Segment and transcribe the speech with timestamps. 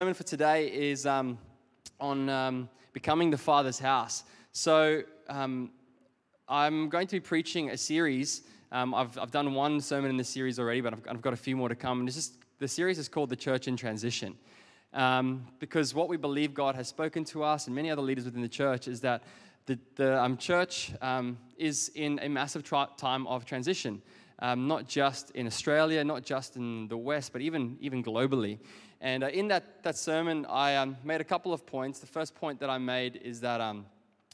[0.00, 1.36] sermon for today is um,
[1.98, 4.22] on um, becoming the Father's house.
[4.52, 5.72] So, um,
[6.48, 8.42] I'm going to be preaching a series.
[8.70, 11.36] Um, I've, I've done one sermon in the series already, but I've, I've got a
[11.36, 11.98] few more to come.
[11.98, 14.36] And just, the series is called The Church in Transition.
[14.94, 18.42] Um, because what we believe God has spoken to us and many other leaders within
[18.42, 19.24] the church is that
[19.66, 20.92] the, the um, church
[21.56, 24.00] is in a massive tra- time of transition.
[24.38, 28.60] Um, not just in Australia, not just in the West, but even, even globally.
[29.00, 32.00] And uh, in that, that sermon, I um, made a couple of points.
[32.00, 33.86] The first point that I made is that, um,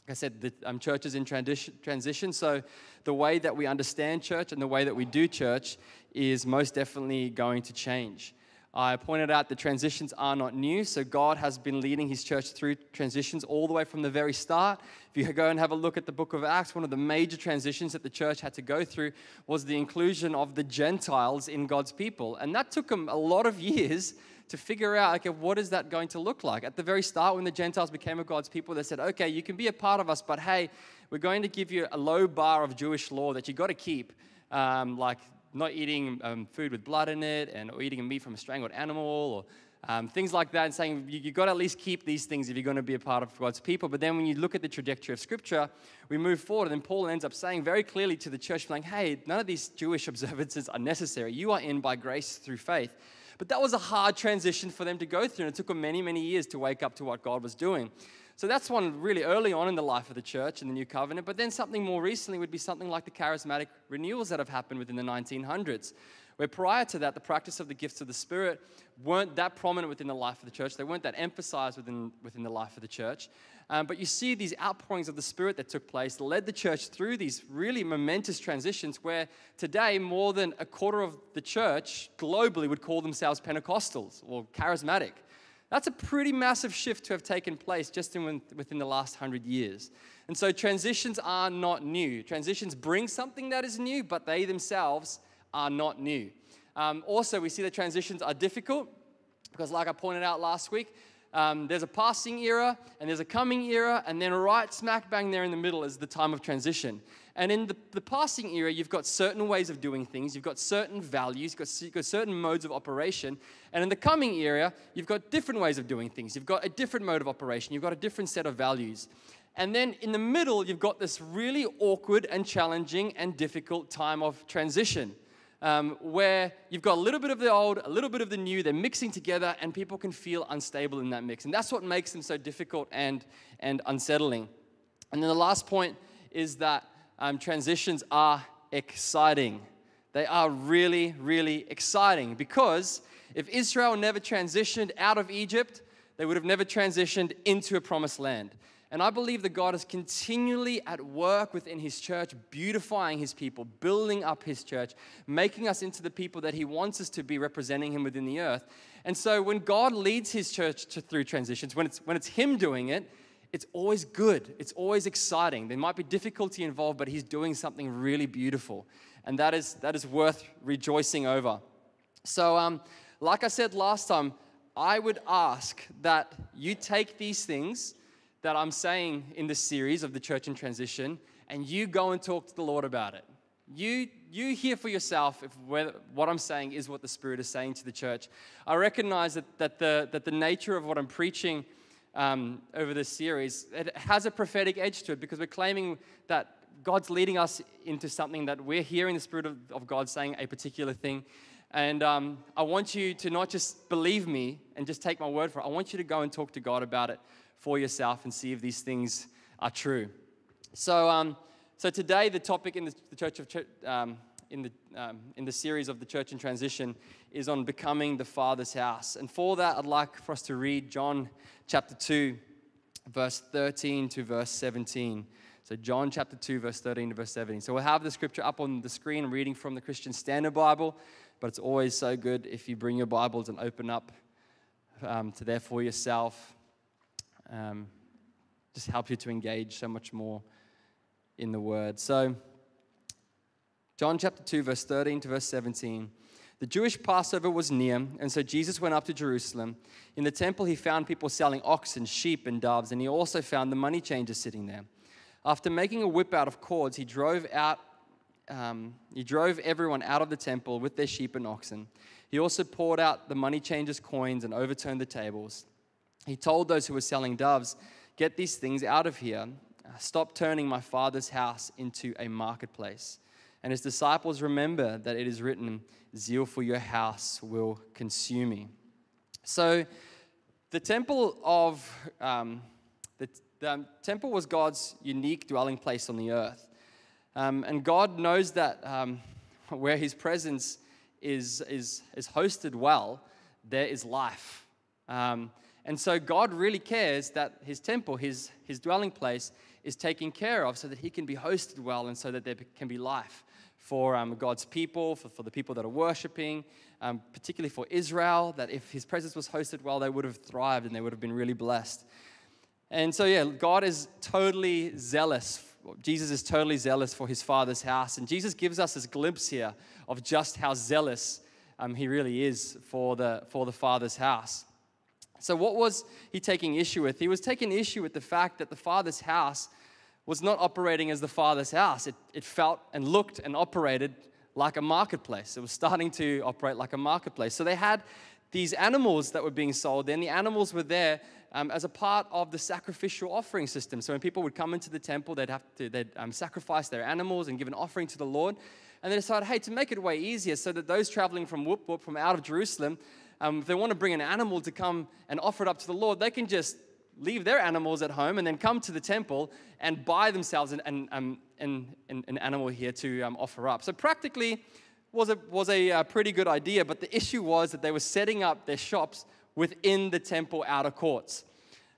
[0.07, 2.33] like I said, the um, church is in transition, transition.
[2.33, 2.63] So
[3.03, 5.77] the way that we understand church and the way that we do church
[6.13, 8.33] is most definitely going to change.
[8.77, 12.51] I pointed out the transitions are not new, so God has been leading his church
[12.51, 14.81] through transitions all the way from the very start.
[15.13, 16.97] If you go and have a look at the book of Acts, one of the
[16.97, 19.13] major transitions that the church had to go through
[19.47, 22.35] was the inclusion of the Gentiles in God's people.
[22.35, 24.15] And that took them a lot of years
[24.49, 26.63] to figure out, okay, what is that going to look like?
[26.63, 29.41] At the very start, when the Gentiles became of God's people, they said, okay, you
[29.41, 30.69] can be a part of us, but hey,
[31.09, 33.73] we're going to give you a low bar of Jewish law that you've got to
[33.73, 34.13] keep,
[34.51, 35.19] um, like
[35.53, 38.71] not eating um, food with blood in it and or eating meat from a strangled
[38.71, 39.45] animal or
[39.87, 42.49] um, things like that, and saying you, have got to at least keep these things
[42.49, 43.87] if you're going to be a part of God's people.
[43.87, 45.69] But then when you look at the trajectory of Scripture,
[46.09, 48.83] we move forward, and then Paul ends up saying very clearly to the church, like,
[48.83, 51.33] hey, none of these Jewish observances are necessary.
[51.33, 52.95] You are in by grace through faith.
[53.37, 55.81] But that was a hard transition for them to go through, and it took them
[55.81, 57.91] many, many years to wake up to what God was doing.
[58.37, 60.85] So that's one really early on in the life of the church in the New
[60.85, 61.25] Covenant.
[61.25, 64.79] But then something more recently would be something like the charismatic renewals that have happened
[64.79, 65.93] within the 1900s,
[66.37, 68.59] where prior to that, the practice of the gifts of the Spirit
[69.03, 70.75] weren't that prominent within the life of the church.
[70.75, 73.29] They weren't that emphasized within, within the life of the church.
[73.69, 76.89] Um, but you see these outpourings of the Spirit that took place led the church
[76.89, 79.27] through these really momentous transitions where
[79.57, 85.13] today more than a quarter of the church globally would call themselves Pentecostals or charismatic.
[85.71, 89.45] That's a pretty massive shift to have taken place just in, within the last hundred
[89.45, 89.89] years.
[90.27, 92.21] And so transitions are not new.
[92.23, 95.19] Transitions bring something that is new, but they themselves
[95.55, 96.29] are not new.
[96.75, 98.89] Um, also, we see the transitions are difficult
[99.51, 100.93] because, like I pointed out last week,
[101.33, 105.31] um, there's a passing era and there's a coming era, and then right smack bang
[105.31, 107.01] there in the middle is the time of transition.
[107.37, 110.59] And in the, the passing era, you've got certain ways of doing things, you've got
[110.59, 113.37] certain values, you've got, you've got certain modes of operation.
[113.73, 116.69] And in the coming era, you've got different ways of doing things, you've got a
[116.69, 119.07] different mode of operation, you've got a different set of values.
[119.57, 124.21] And then in the middle, you've got this really awkward and challenging and difficult time
[124.21, 125.15] of transition
[125.61, 128.37] um, where you've got a little bit of the old, a little bit of the
[128.37, 131.45] new, they're mixing together, and people can feel unstable in that mix.
[131.45, 133.25] And that's what makes them so difficult and,
[133.59, 134.49] and unsettling.
[135.11, 135.97] And then the last point
[136.31, 136.83] is that
[137.19, 139.61] um, transitions are exciting.
[140.13, 143.01] They are really, really exciting because
[143.33, 145.81] if Israel never transitioned out of Egypt,
[146.17, 148.51] they would have never transitioned into a promised land.
[148.95, 153.65] And I believe that God is continually at work within His church, beautifying His people,
[153.65, 154.93] building up His church,
[155.27, 158.39] making us into the people that He wants us to be, representing Him within the
[158.39, 158.65] earth.
[159.03, 162.55] And so when God leads His church to, through transitions, when it's, when it's Him
[162.55, 163.11] doing it,
[163.51, 164.55] it's always good.
[164.59, 165.67] It's always exciting.
[165.67, 168.87] There might be difficulty involved, but He's doing something really beautiful.
[169.25, 171.59] And that is, that is worth rejoicing over.
[172.23, 172.79] So, um,
[173.19, 174.31] like I said last time,
[174.73, 177.95] I would ask that you take these things
[178.45, 181.17] that I'm saying in this series of the church in transition,
[181.49, 183.23] and you go and talk to the Lord about it.
[183.67, 185.51] You, you hear for yourself if
[186.13, 188.29] what I'm saying is what the Spirit is saying to the church.
[188.67, 191.65] I recognize that, that, the, that the nature of what I'm preaching
[192.13, 196.55] um, over this series it has a prophetic edge to it because we're claiming that
[196.83, 200.45] God's leading us into something that we're hearing the Spirit of, of God saying a
[200.45, 201.25] particular thing.
[201.71, 205.51] And um, I want you to not just believe me and just take my word
[205.51, 205.65] for it.
[205.65, 207.19] I want you to go and talk to God about it
[207.65, 209.25] for yourself and see if these things
[209.57, 210.07] are true.
[210.73, 211.35] So, um,
[211.77, 213.47] so today the topic in the, the church of
[213.83, 214.17] um,
[214.51, 216.95] in the um, in the series of the church in transition
[217.31, 219.15] is on becoming the Father's house.
[219.15, 221.27] And for that, I'd like for us to read John
[221.65, 222.37] chapter two,
[223.11, 225.25] verse thirteen to verse seventeen.
[225.63, 227.59] So John chapter 2, verse 13 to verse 17.
[227.59, 230.95] So we'll have the scripture up on the screen, reading from the Christian Standard Bible.
[231.39, 234.11] But it's always so good if you bring your Bibles and open up
[235.01, 236.54] um, to there for yourself
[237.49, 237.87] um,
[238.73, 240.41] just help you to engage so much more
[241.37, 241.99] in the word.
[241.99, 242.35] So,
[243.97, 246.11] John chapter 2, verse 13 to verse 17.
[246.59, 249.75] The Jewish Passover was near, and so Jesus went up to Jerusalem.
[250.15, 253.71] In the temple, he found people selling oxen, sheep, and doves, and he also found
[253.71, 254.85] the money changers sitting there.
[255.45, 257.79] After making a whip out of cords, he drove out
[258.47, 261.87] um, he drove everyone out of the temple with their sheep and oxen.
[262.29, 265.65] He also poured out the money changers' coins and overturned the tables.
[266.25, 267.75] He told those who were selling doves,
[268.17, 269.47] Get these things out of here.
[269.99, 273.19] Stop turning my father's house into a marketplace.
[273.61, 275.81] And his disciples remember that it is written,
[276.15, 278.67] Zeal for your house will consume me.
[279.43, 279.85] So,
[280.71, 282.61] the temple of um,
[283.17, 283.29] the,
[283.59, 286.67] the, temple was God's unique dwelling place on the earth,
[287.35, 289.21] um, and God knows that um,
[289.69, 290.77] where His presence
[291.21, 293.21] is is is hosted well,
[293.67, 294.65] there is life.
[295.07, 295.51] Um,
[295.85, 299.51] and so God really cares that His temple, His His dwelling place,
[299.83, 302.55] is taken care of, so that He can be hosted well, and so that there
[302.75, 303.43] can be life
[303.85, 306.63] for um, God's people, for, for the people that are worshiping,
[307.01, 310.87] um, particularly for Israel, that if his presence was hosted well, they would have thrived
[310.87, 312.03] and they would have been really blessed.
[312.89, 315.63] And so, yeah, God is totally zealous.
[316.01, 318.17] Jesus is totally zealous for his Father's house.
[318.17, 319.75] And Jesus gives us this glimpse here
[320.07, 321.41] of just how zealous
[321.77, 324.65] um, he really is for the, for the Father's house.
[325.39, 327.19] So, what was he taking issue with?
[327.19, 329.69] He was taking issue with the fact that the Father's house
[330.25, 332.07] was not operating as the Father's house.
[332.07, 334.15] It, it felt and looked and operated
[334.55, 335.57] like a marketplace.
[335.57, 337.53] It was starting to operate like a marketplace.
[337.53, 338.01] So they had
[338.51, 341.19] these animals that were being sold, and the animals were there
[341.51, 344.01] um, as a part of the sacrificial offering system.
[344.01, 347.03] So when people would come into the temple, they'd have to they'd um, sacrifice their
[347.03, 348.55] animals and give an offering to the Lord.
[349.03, 351.87] And they decided, hey, to make it way easier, so that those traveling from Whoop
[351.87, 352.97] Whoop, from out of Jerusalem,
[353.41, 355.87] um, if they want to bring an animal to come and offer it up to
[355.87, 356.77] the Lord, they can just
[357.19, 360.81] leave their animals at home and then come to the temple and buy themselves an,
[360.85, 363.83] an, um, an, an animal here to um, offer up.
[363.83, 364.63] So practically
[365.11, 367.99] was a, was a uh, pretty good idea, but the issue was that they were
[367.99, 371.45] setting up their shops within the temple outer courts.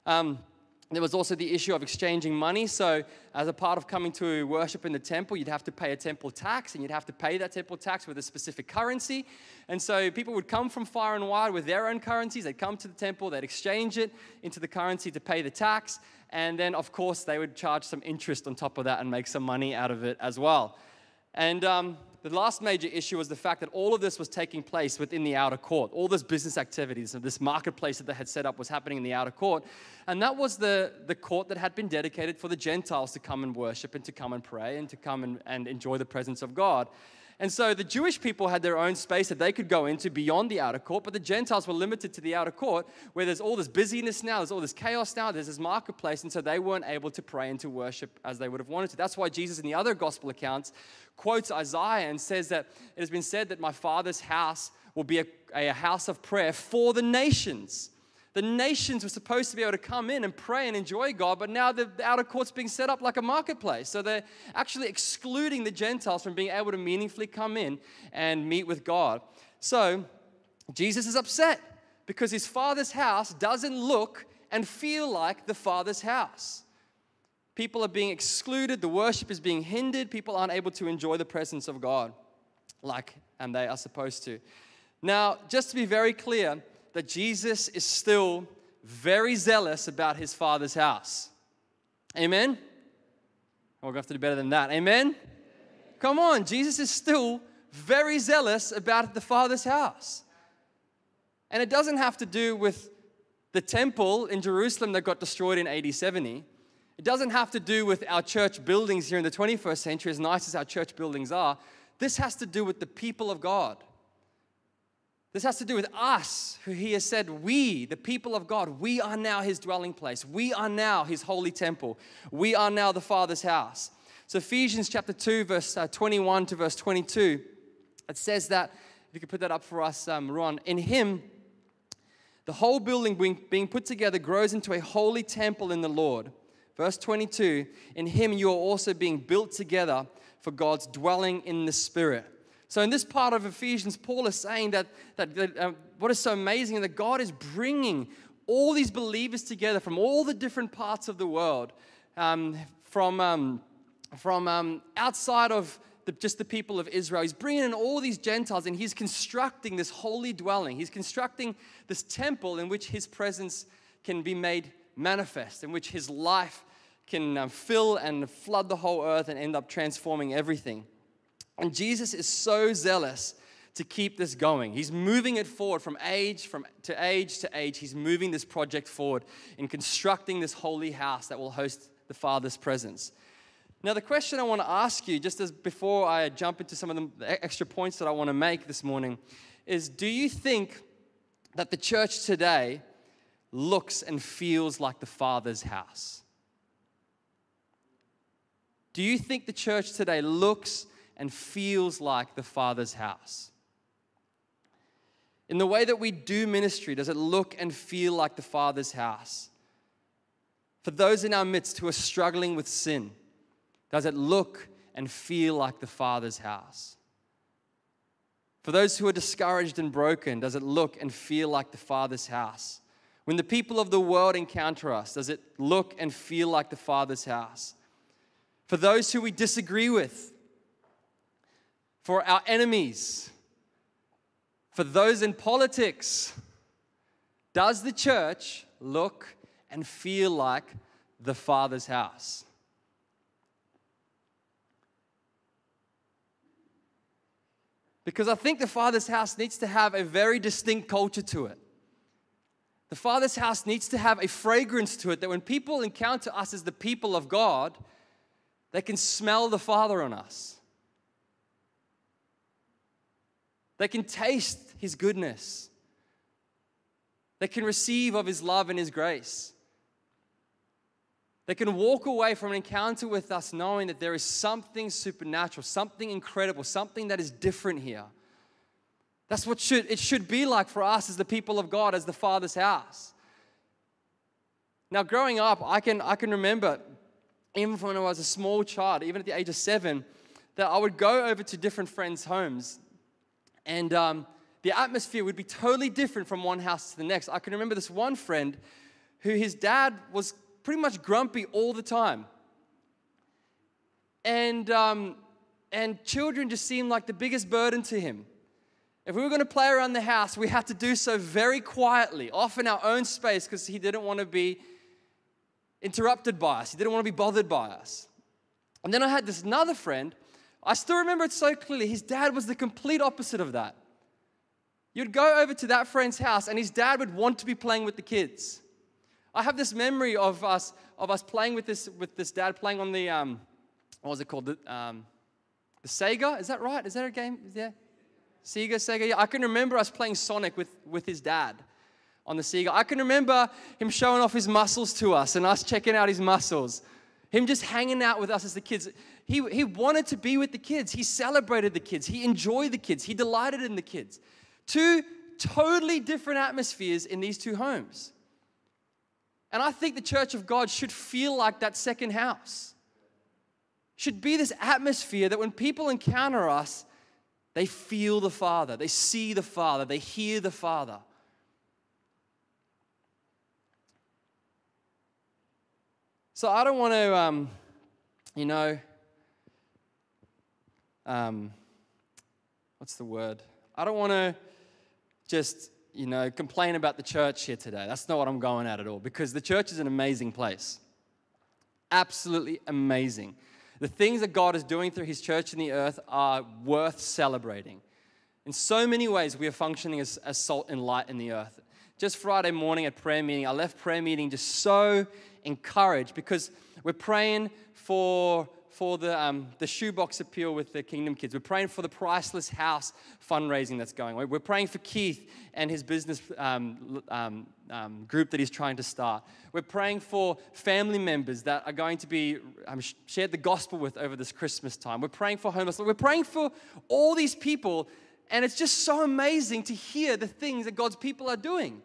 [0.06, 0.40] Um,
[0.89, 2.66] there was also the issue of exchanging money.
[2.66, 3.04] So,
[3.36, 5.98] as a part of coming to worship in the temple, you'd have to pay a
[5.98, 9.25] temple tax, and you'd have to pay that temple tax with a specific currency.
[9.68, 12.45] And so, people would come from far and wide with their own currencies.
[12.45, 14.13] They'd come to the temple, they'd exchange it
[14.44, 16.00] into the currency to pay the tax.
[16.30, 19.28] And then, of course, they would charge some interest on top of that and make
[19.28, 20.78] some money out of it as well.
[21.33, 24.64] And um, the last major issue was the fact that all of this was taking
[24.64, 25.92] place within the outer court.
[25.94, 29.04] All this business activities and this marketplace that they had set up was happening in
[29.04, 29.64] the outer court.
[30.08, 33.44] And that was the, the court that had been dedicated for the Gentiles to come
[33.44, 36.42] and worship and to come and pray and to come and, and enjoy the presence
[36.42, 36.88] of God.
[37.39, 40.50] And so the Jewish people had their own space that they could go into beyond
[40.50, 43.56] the outer court, but the Gentiles were limited to the outer court where there's all
[43.56, 46.86] this busyness now, there's all this chaos now, there's this marketplace, and so they weren't
[46.88, 48.98] able to pray and to worship as they would have wanted to.
[48.98, 50.74] That's why Jesus, in the other gospel accounts,
[51.16, 55.19] quotes Isaiah and says that it has been said that my Father's house will be
[55.19, 57.92] a, a house of prayer for the nations.
[58.38, 61.39] The nations were supposed to be able to come in and pray and enjoy God,
[61.39, 63.89] but now the outer court's being set up like a marketplace.
[63.89, 64.22] So they're
[64.54, 67.80] actually excluding the Gentiles from being able to meaningfully come in
[68.13, 69.22] and meet with God.
[69.60, 70.06] So
[70.72, 71.60] Jesus is upset
[72.06, 76.62] because his father's house doesn't look and feel like the father's house.
[77.56, 81.25] People are being excluded, the worship is being hindered, people aren't able to enjoy the
[81.25, 82.13] presence of God
[82.83, 84.40] like and they are supposed to.
[85.01, 86.62] Now, just to be very clear,
[86.94, 88.48] that Jesus is still
[88.84, 91.30] very zealous about his father's house.
[92.18, 92.57] Amen?
[93.81, 94.72] We're going to have to do better than that.
[94.72, 95.16] Amen?
[96.00, 97.42] Come on, Jesus is still
[97.72, 100.24] very zealous about the father's house.
[101.51, 102.90] And it doesn't have to do with
[103.54, 106.44] the temple in Jerusalem that got destroyed in AD 70.
[106.97, 110.19] It doesn't have to do with our church buildings here in the 21st century, as
[110.19, 111.57] nice as our church buildings are.
[112.00, 113.78] This has to do with the people of God.
[115.38, 118.80] This has to do with us, who he has said, we, the people of God,
[118.80, 120.26] we are now his dwelling place.
[120.26, 122.00] We are now his holy temple.
[122.32, 123.92] We are now the Father's house.
[124.26, 127.40] So, Ephesians chapter 2, verse uh, 21 to verse 22,
[128.10, 128.72] it says that,
[129.10, 131.22] if you could put that up for us, um, Ron, in him,
[132.46, 136.32] the whole building being, being put together grows into a holy temple in the Lord.
[136.76, 140.08] Verse 22, in him you are also being built together
[140.42, 142.26] for God's dwelling in the Spirit.
[142.69, 146.19] So, in this part of Ephesians, Paul is saying that, that, that uh, what is
[146.19, 148.09] so amazing is that God is bringing
[148.45, 151.74] all these believers together from all the different parts of the world,
[152.18, 153.62] um, from, um,
[154.18, 157.21] from um, outside of the, just the people of Israel.
[157.21, 160.78] He's bringing in all these Gentiles and he's constructing this holy dwelling.
[160.78, 161.56] He's constructing
[161.88, 163.66] this temple in which his presence
[164.04, 166.64] can be made manifest, in which his life
[167.06, 170.86] can uh, fill and flood the whole earth and end up transforming everything.
[171.57, 173.35] And Jesus is so zealous
[173.76, 174.73] to keep this going.
[174.73, 177.78] He's moving it forward from age from to age to age.
[177.78, 179.23] He's moving this project forward
[179.57, 183.11] in constructing this holy house that will host the Father's presence.
[183.83, 186.90] Now, the question I want to ask you, just as before I jump into some
[186.90, 189.19] of the extra points that I want to make this morning,
[189.68, 190.81] is do you think
[191.56, 192.81] that the church today
[193.52, 196.23] looks and feels like the Father's house?
[198.94, 200.87] Do you think the church today looks
[201.18, 203.52] and feels like the Father's house?
[205.50, 208.92] In the way that we do ministry, does it look and feel like the Father's
[208.92, 209.50] house?
[210.83, 213.12] For those in our midst who are struggling with sin,
[213.92, 216.97] does it look and feel like the Father's house?
[218.64, 222.28] For those who are discouraged and broken, does it look and feel like the Father's
[222.28, 222.81] house?
[223.24, 226.76] When the people of the world encounter us, does it look and feel like the
[226.76, 227.76] Father's house?
[228.68, 230.33] For those who we disagree with,
[232.07, 233.30] for our enemies,
[234.71, 236.31] for those in politics,
[237.52, 239.35] does the church look
[239.69, 240.64] and feel like
[241.19, 242.45] the Father's house?
[248.06, 251.57] Because I think the Father's house needs to have a very distinct culture to it.
[252.87, 256.54] The Father's house needs to have a fragrance to it that when people encounter us
[256.54, 257.78] as the people of God,
[258.71, 260.56] they can smell the Father on us.
[263.78, 265.69] They can taste His goodness.
[267.40, 269.54] They can receive of His love and His grace.
[271.46, 275.64] They can walk away from an encounter with us knowing that there is something supernatural,
[275.64, 278.04] something incredible, something that is different here.
[279.30, 282.06] That's what should, it should be like for us as the people of God, as
[282.06, 283.14] the Father's house.
[284.92, 286.80] Now, growing up, I can, I can remember,
[287.56, 290.06] even when I was a small child, even at the age of seven,
[290.56, 292.80] that I would go over to different friends' homes
[293.68, 294.26] and um,
[294.64, 297.30] the atmosphere would be totally different from one house to the next.
[297.30, 298.57] I can remember this one friend
[299.19, 300.33] who his dad was
[300.64, 302.26] pretty much grumpy all the time.
[304.26, 305.16] And, um,
[305.71, 308.26] and children just seemed like the biggest burden to him.
[309.06, 311.62] If we were going to play around the house, we had to do so very
[311.62, 314.59] quietly, off in our own space, because he didn't want to be
[315.81, 316.71] interrupted by us.
[316.71, 318.07] He didn't want to be bothered by us.
[318.83, 320.14] And then I had this another friend.
[320.64, 321.87] I still remember it so clearly.
[321.87, 323.76] His dad was the complete opposite of that.
[324.94, 327.85] You'd go over to that friend's house, and his dad would want to be playing
[327.85, 328.61] with the kids.
[329.37, 332.80] I have this memory of us of us playing with this with this dad playing
[332.80, 333.40] on the um,
[334.02, 334.47] what was it called?
[334.47, 335.06] The um,
[335.83, 336.40] the Sega?
[336.40, 336.83] Is that right?
[336.85, 337.37] Is that a game?
[337.54, 337.69] Yeah
[338.44, 339.09] Sega Sega?
[339.09, 341.56] Yeah I can remember us playing Sonic with with his dad
[342.26, 342.69] on the Sega.
[342.71, 343.47] I can remember
[343.78, 346.81] him showing off his muscles to us and us checking out his muscles.
[347.30, 348.90] Him just hanging out with us as the kids
[349.28, 350.92] he he wanted to be with the kids.
[350.92, 352.07] He celebrated the kids.
[352.07, 353.04] He enjoyed the kids.
[353.04, 354.19] He delighted in the kids.
[354.66, 355.04] Two
[355.38, 358.14] totally different atmospheres in these two homes.
[359.52, 362.74] And I think the church of God should feel like that second house.
[363.96, 366.86] Should be this atmosphere that when people encounter us,
[367.54, 371.00] they feel the Father, they see the Father, they hear the Father.
[376.34, 377.50] So I don't want to, um,
[378.36, 378.78] you know,
[381.07, 381.52] um,
[382.78, 383.42] what's the word?
[383.76, 384.35] I don't want to
[385.28, 387.85] just you know, complain about the church here today.
[387.87, 390.80] That's not what I'm going at at all because the church is an amazing place.
[391.92, 393.35] Absolutely amazing.
[393.80, 397.81] The things that God is doing through His church in the earth are worth celebrating.
[398.45, 401.59] In so many ways, we are functioning as, as salt and light in the earth.
[401.97, 405.07] Just Friday morning at prayer meeting, I left prayer meeting just so
[405.44, 406.52] encouraged because
[406.83, 408.47] we're praying for
[408.78, 411.34] for the, um, the shoebox appeal with the Kingdom Kids.
[411.34, 412.94] We're praying for the Priceless House
[413.28, 414.30] fundraising that's going on.
[414.30, 418.84] We're praying for Keith and his business um, um, um, group that he's trying to
[418.84, 419.24] start.
[419.52, 423.98] We're praying for family members that are going to be um, shared the gospel with
[423.98, 425.02] over this Christmas time.
[425.02, 425.80] We're praying for homeless.
[425.80, 426.52] We're praying for
[426.88, 427.90] all these people,
[428.30, 431.81] and it's just so amazing to hear the things that God's people are doing.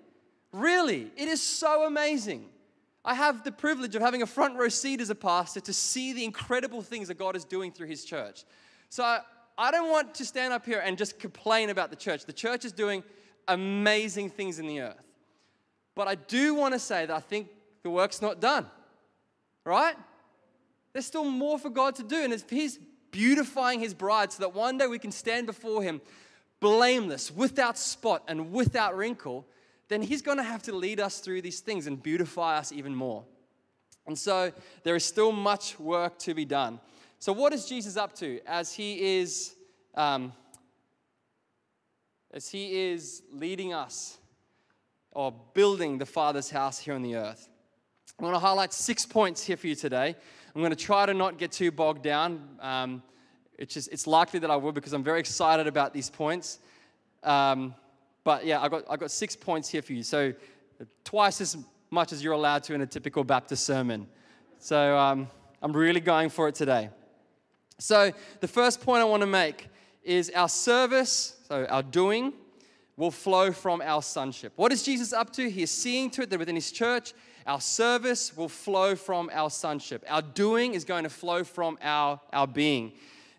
[0.53, 2.51] Really, it is so amazing.
[3.05, 6.13] I have the privilege of having a front row seat as a pastor to see
[6.13, 8.45] the incredible things that God is doing through his church.
[8.91, 9.03] So
[9.59, 12.25] I don't want to stand up here and just complain about the church.
[12.27, 13.03] The church is doing
[13.49, 15.03] amazing things in the earth.
[15.95, 17.49] But I do want to say that I think
[17.83, 18.67] the work's not done,
[19.65, 19.97] right?
[20.93, 22.23] There's still more for God to do.
[22.23, 22.79] And He's
[23.11, 26.01] beautifying His bride so that one day we can stand before Him
[26.61, 29.45] blameless, without spot, and without wrinkle,
[29.93, 32.95] then He's going to have to lead us through these things and beautify us even
[32.95, 33.25] more.
[34.07, 36.81] And so there is still much work to be done.
[37.19, 39.55] So, what is Jesus up to as He is,
[39.95, 40.33] um,
[42.33, 44.19] as He is leading us
[45.13, 47.49] or building the Father's house here on the earth?
[48.19, 50.17] I'm going to highlight six points here for you today.
[50.55, 52.49] I'm going to try to not get too bogged down.
[52.61, 53.03] Um,
[53.59, 56.59] it's just it's likely that I will because I'm very excited about these points.
[57.23, 57.75] Um,
[58.25, 60.02] but yeah, I got I got six points here for you.
[60.02, 60.33] So
[61.05, 61.57] twice as
[61.91, 64.07] much as you're allowed to in a typical Baptist sermon.
[64.59, 65.29] So um,
[65.61, 66.88] I'm really going for it today.
[67.79, 69.69] So the first point I want to make
[70.02, 72.33] is our service, so our doing,
[72.97, 74.52] will flow from our sonship.
[74.57, 75.50] What is Jesus up to?
[75.50, 77.12] He is seeing to it that within his church,
[77.47, 80.05] our service will flow from our sonship.
[80.09, 82.93] Our doing is going to flow from our, our being.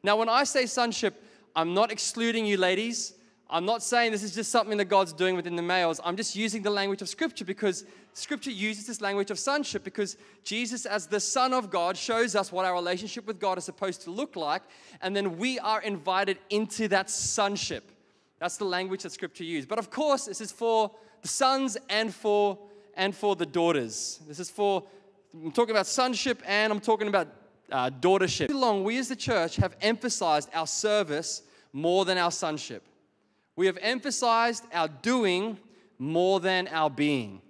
[0.03, 1.23] Now, when I say sonship,
[1.55, 3.13] I'm not excluding you ladies.
[3.53, 6.01] I'm not saying this is just something that God's doing within the males.
[6.03, 10.17] I'm just using the language of Scripture because Scripture uses this language of sonship because
[10.43, 14.01] Jesus, as the Son of God, shows us what our relationship with God is supposed
[14.05, 14.63] to look like,
[15.01, 17.91] and then we are invited into that sonship.
[18.39, 19.67] That's the language that Scripture uses.
[19.67, 20.89] But of course, this is for
[21.22, 22.57] the sons and for
[22.95, 24.19] and for the daughters.
[24.27, 24.83] This is for
[25.31, 27.27] I'm talking about sonship and I'm talking about
[27.72, 28.50] uh, daughtership.
[28.50, 32.83] Long, we as the church have emphasized our service more than our sonship.
[33.55, 35.60] We have emphasized our doing
[36.00, 37.41] more than our being.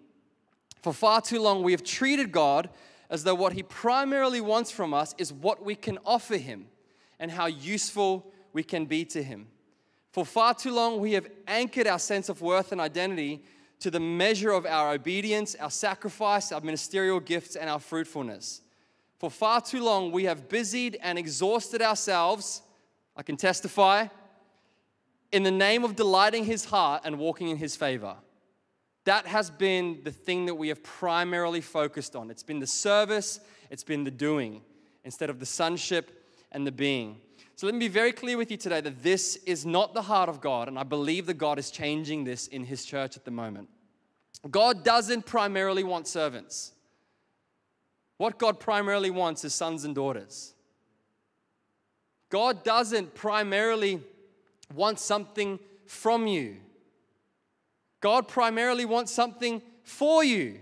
[0.82, 2.70] For far too long, we have treated God
[3.10, 6.68] as though what He primarily wants from us is what we can offer Him
[7.20, 9.48] and how useful we can be to Him.
[10.12, 13.44] For far too long, we have anchored our sense of worth and identity
[13.80, 18.62] to the measure of our obedience, our sacrifice, our ministerial gifts, and our fruitfulness.
[19.20, 22.62] For far too long, we have busied and exhausted ourselves,
[23.16, 24.08] I can testify,
[25.34, 28.16] in the name of delighting His heart and walking in His favor.
[29.06, 32.30] That has been the thing that we have primarily focused on.
[32.30, 34.62] It's been the service, it's been the doing,
[35.04, 37.18] instead of the sonship and the being.
[37.56, 40.30] So let me be very clear with you today that this is not the heart
[40.30, 43.32] of God, and I believe that God is changing this in His church at the
[43.32, 43.70] moment.
[44.50, 46.74] God doesn't primarily want servants.
[48.18, 50.54] What God primarily wants is sons and daughters.
[52.30, 54.02] God doesn't primarily
[54.76, 56.58] want something from you.
[58.02, 60.60] God primarily wants something for you.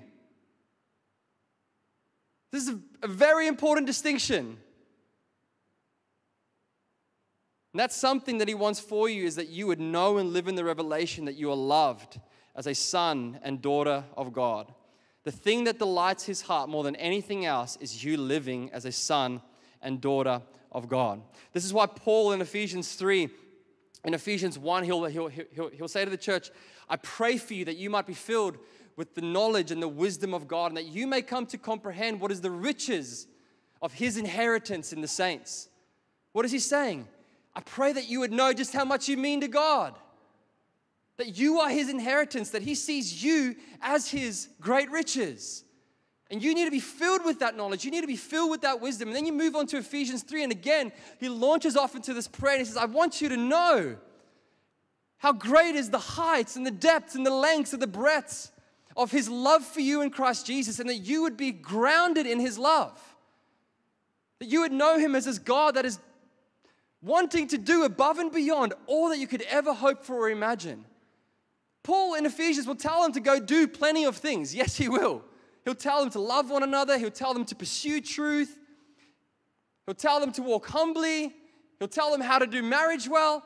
[2.52, 4.58] This is a very important distinction.
[7.74, 10.48] And that's something that He wants for you is that you would know and live
[10.48, 12.20] in the revelation that you are loved
[12.56, 14.72] as a son and daughter of God.
[15.24, 18.92] The thing that delights His heart more than anything else is you living as a
[18.92, 19.42] son
[19.82, 21.22] and daughter of God.
[21.54, 23.30] This is why Paul in Ephesians 3,
[24.04, 26.50] in Ephesians 1, he'll, he'll, he'll, he'll say to the church,
[26.90, 28.58] I pray for you that you might be filled
[28.96, 32.20] with the knowledge and the wisdom of God, and that you may come to comprehend
[32.20, 33.28] what is the riches
[33.82, 35.70] of His inheritance in the saints.
[36.34, 37.08] What is He saying?
[37.56, 39.96] I pray that you would know just how much you mean to God.
[41.18, 45.64] That you are His inheritance, that He sees you as His great riches.
[46.32, 47.84] And you need to be filled with that knowledge.
[47.84, 49.10] You need to be filled with that wisdom.
[49.10, 52.30] And then you move on to Ephesians 3, and again, he launches off into this
[52.30, 53.98] prayer and he says, I want you to know
[55.18, 58.52] how great is the heights and the depths and the lengths and the breadths
[58.96, 62.40] of his love for you in Christ Jesus, and that you would be grounded in
[62.40, 63.00] his love.
[64.40, 66.00] That you would know him as this God that is
[67.02, 70.86] wanting to do above and beyond all that you could ever hope for or imagine.
[71.84, 74.56] Paul in Ephesians will tell them to go do plenty of things.
[74.56, 75.24] Yes, he will.
[75.66, 78.58] He'll tell them to love one another, he'll tell them to pursue truth,
[79.86, 81.34] he'll tell them to walk humbly,
[81.80, 83.44] he'll tell them how to do marriage well.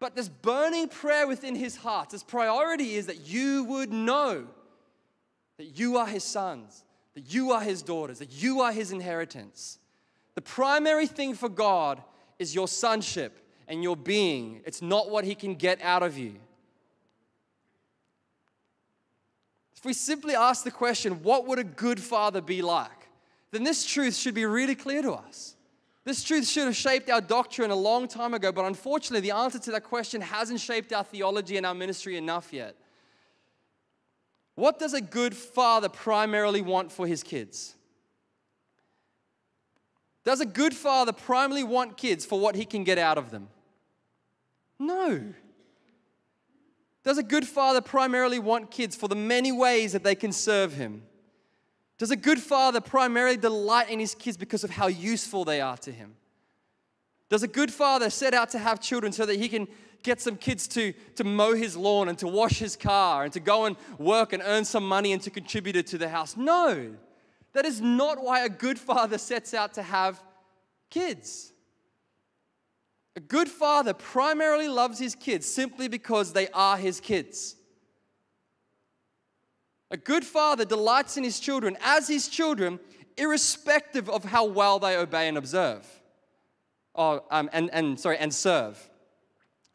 [0.00, 4.46] But this burning prayer within his heart, his priority is that you would know
[5.58, 9.78] that you are his sons, that you are his daughters, that you are his inheritance.
[10.34, 12.02] The primary thing for God
[12.38, 14.60] is your sonship and your being.
[14.64, 16.34] It's not what He can get out of you.
[19.84, 23.10] If we simply ask the question, what would a good father be like?
[23.50, 25.56] Then this truth should be really clear to us.
[26.06, 29.58] This truth should have shaped our doctrine a long time ago, but unfortunately, the answer
[29.58, 32.76] to that question hasn't shaped our theology and our ministry enough yet.
[34.54, 37.74] What does a good father primarily want for his kids?
[40.24, 43.48] Does a good father primarily want kids for what he can get out of them?
[44.78, 45.34] No.
[47.04, 50.72] Does a good father primarily want kids for the many ways that they can serve
[50.72, 51.02] him?
[51.98, 55.76] Does a good father primarily delight in his kids because of how useful they are
[55.78, 56.16] to him?
[57.28, 59.68] Does a good father set out to have children so that he can
[60.02, 63.40] get some kids to, to mow his lawn and to wash his car and to
[63.40, 66.36] go and work and earn some money and to contribute to the house?
[66.36, 66.94] No.
[67.52, 70.22] That is not why a good father sets out to have
[70.90, 71.53] kids.
[73.16, 77.56] A good father primarily loves his kids simply because they are his kids.
[79.90, 82.80] A good father delights in his children as his children,
[83.16, 85.86] irrespective of how well they obey and observe.
[86.96, 88.90] Oh, um, and, and sorry, and serve.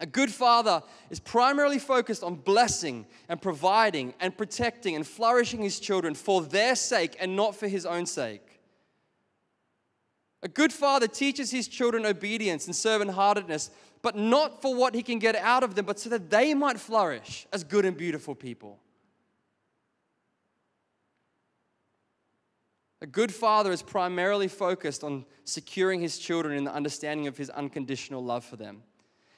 [0.01, 5.79] A good father is primarily focused on blessing and providing and protecting and flourishing his
[5.79, 8.48] children for their sake and not for his own sake.
[10.41, 13.69] A good father teaches his children obedience and servant heartedness,
[14.01, 16.79] but not for what he can get out of them, but so that they might
[16.79, 18.79] flourish as good and beautiful people.
[23.01, 27.49] A good father is primarily focused on securing his children in the understanding of his
[27.49, 28.83] unconditional love for them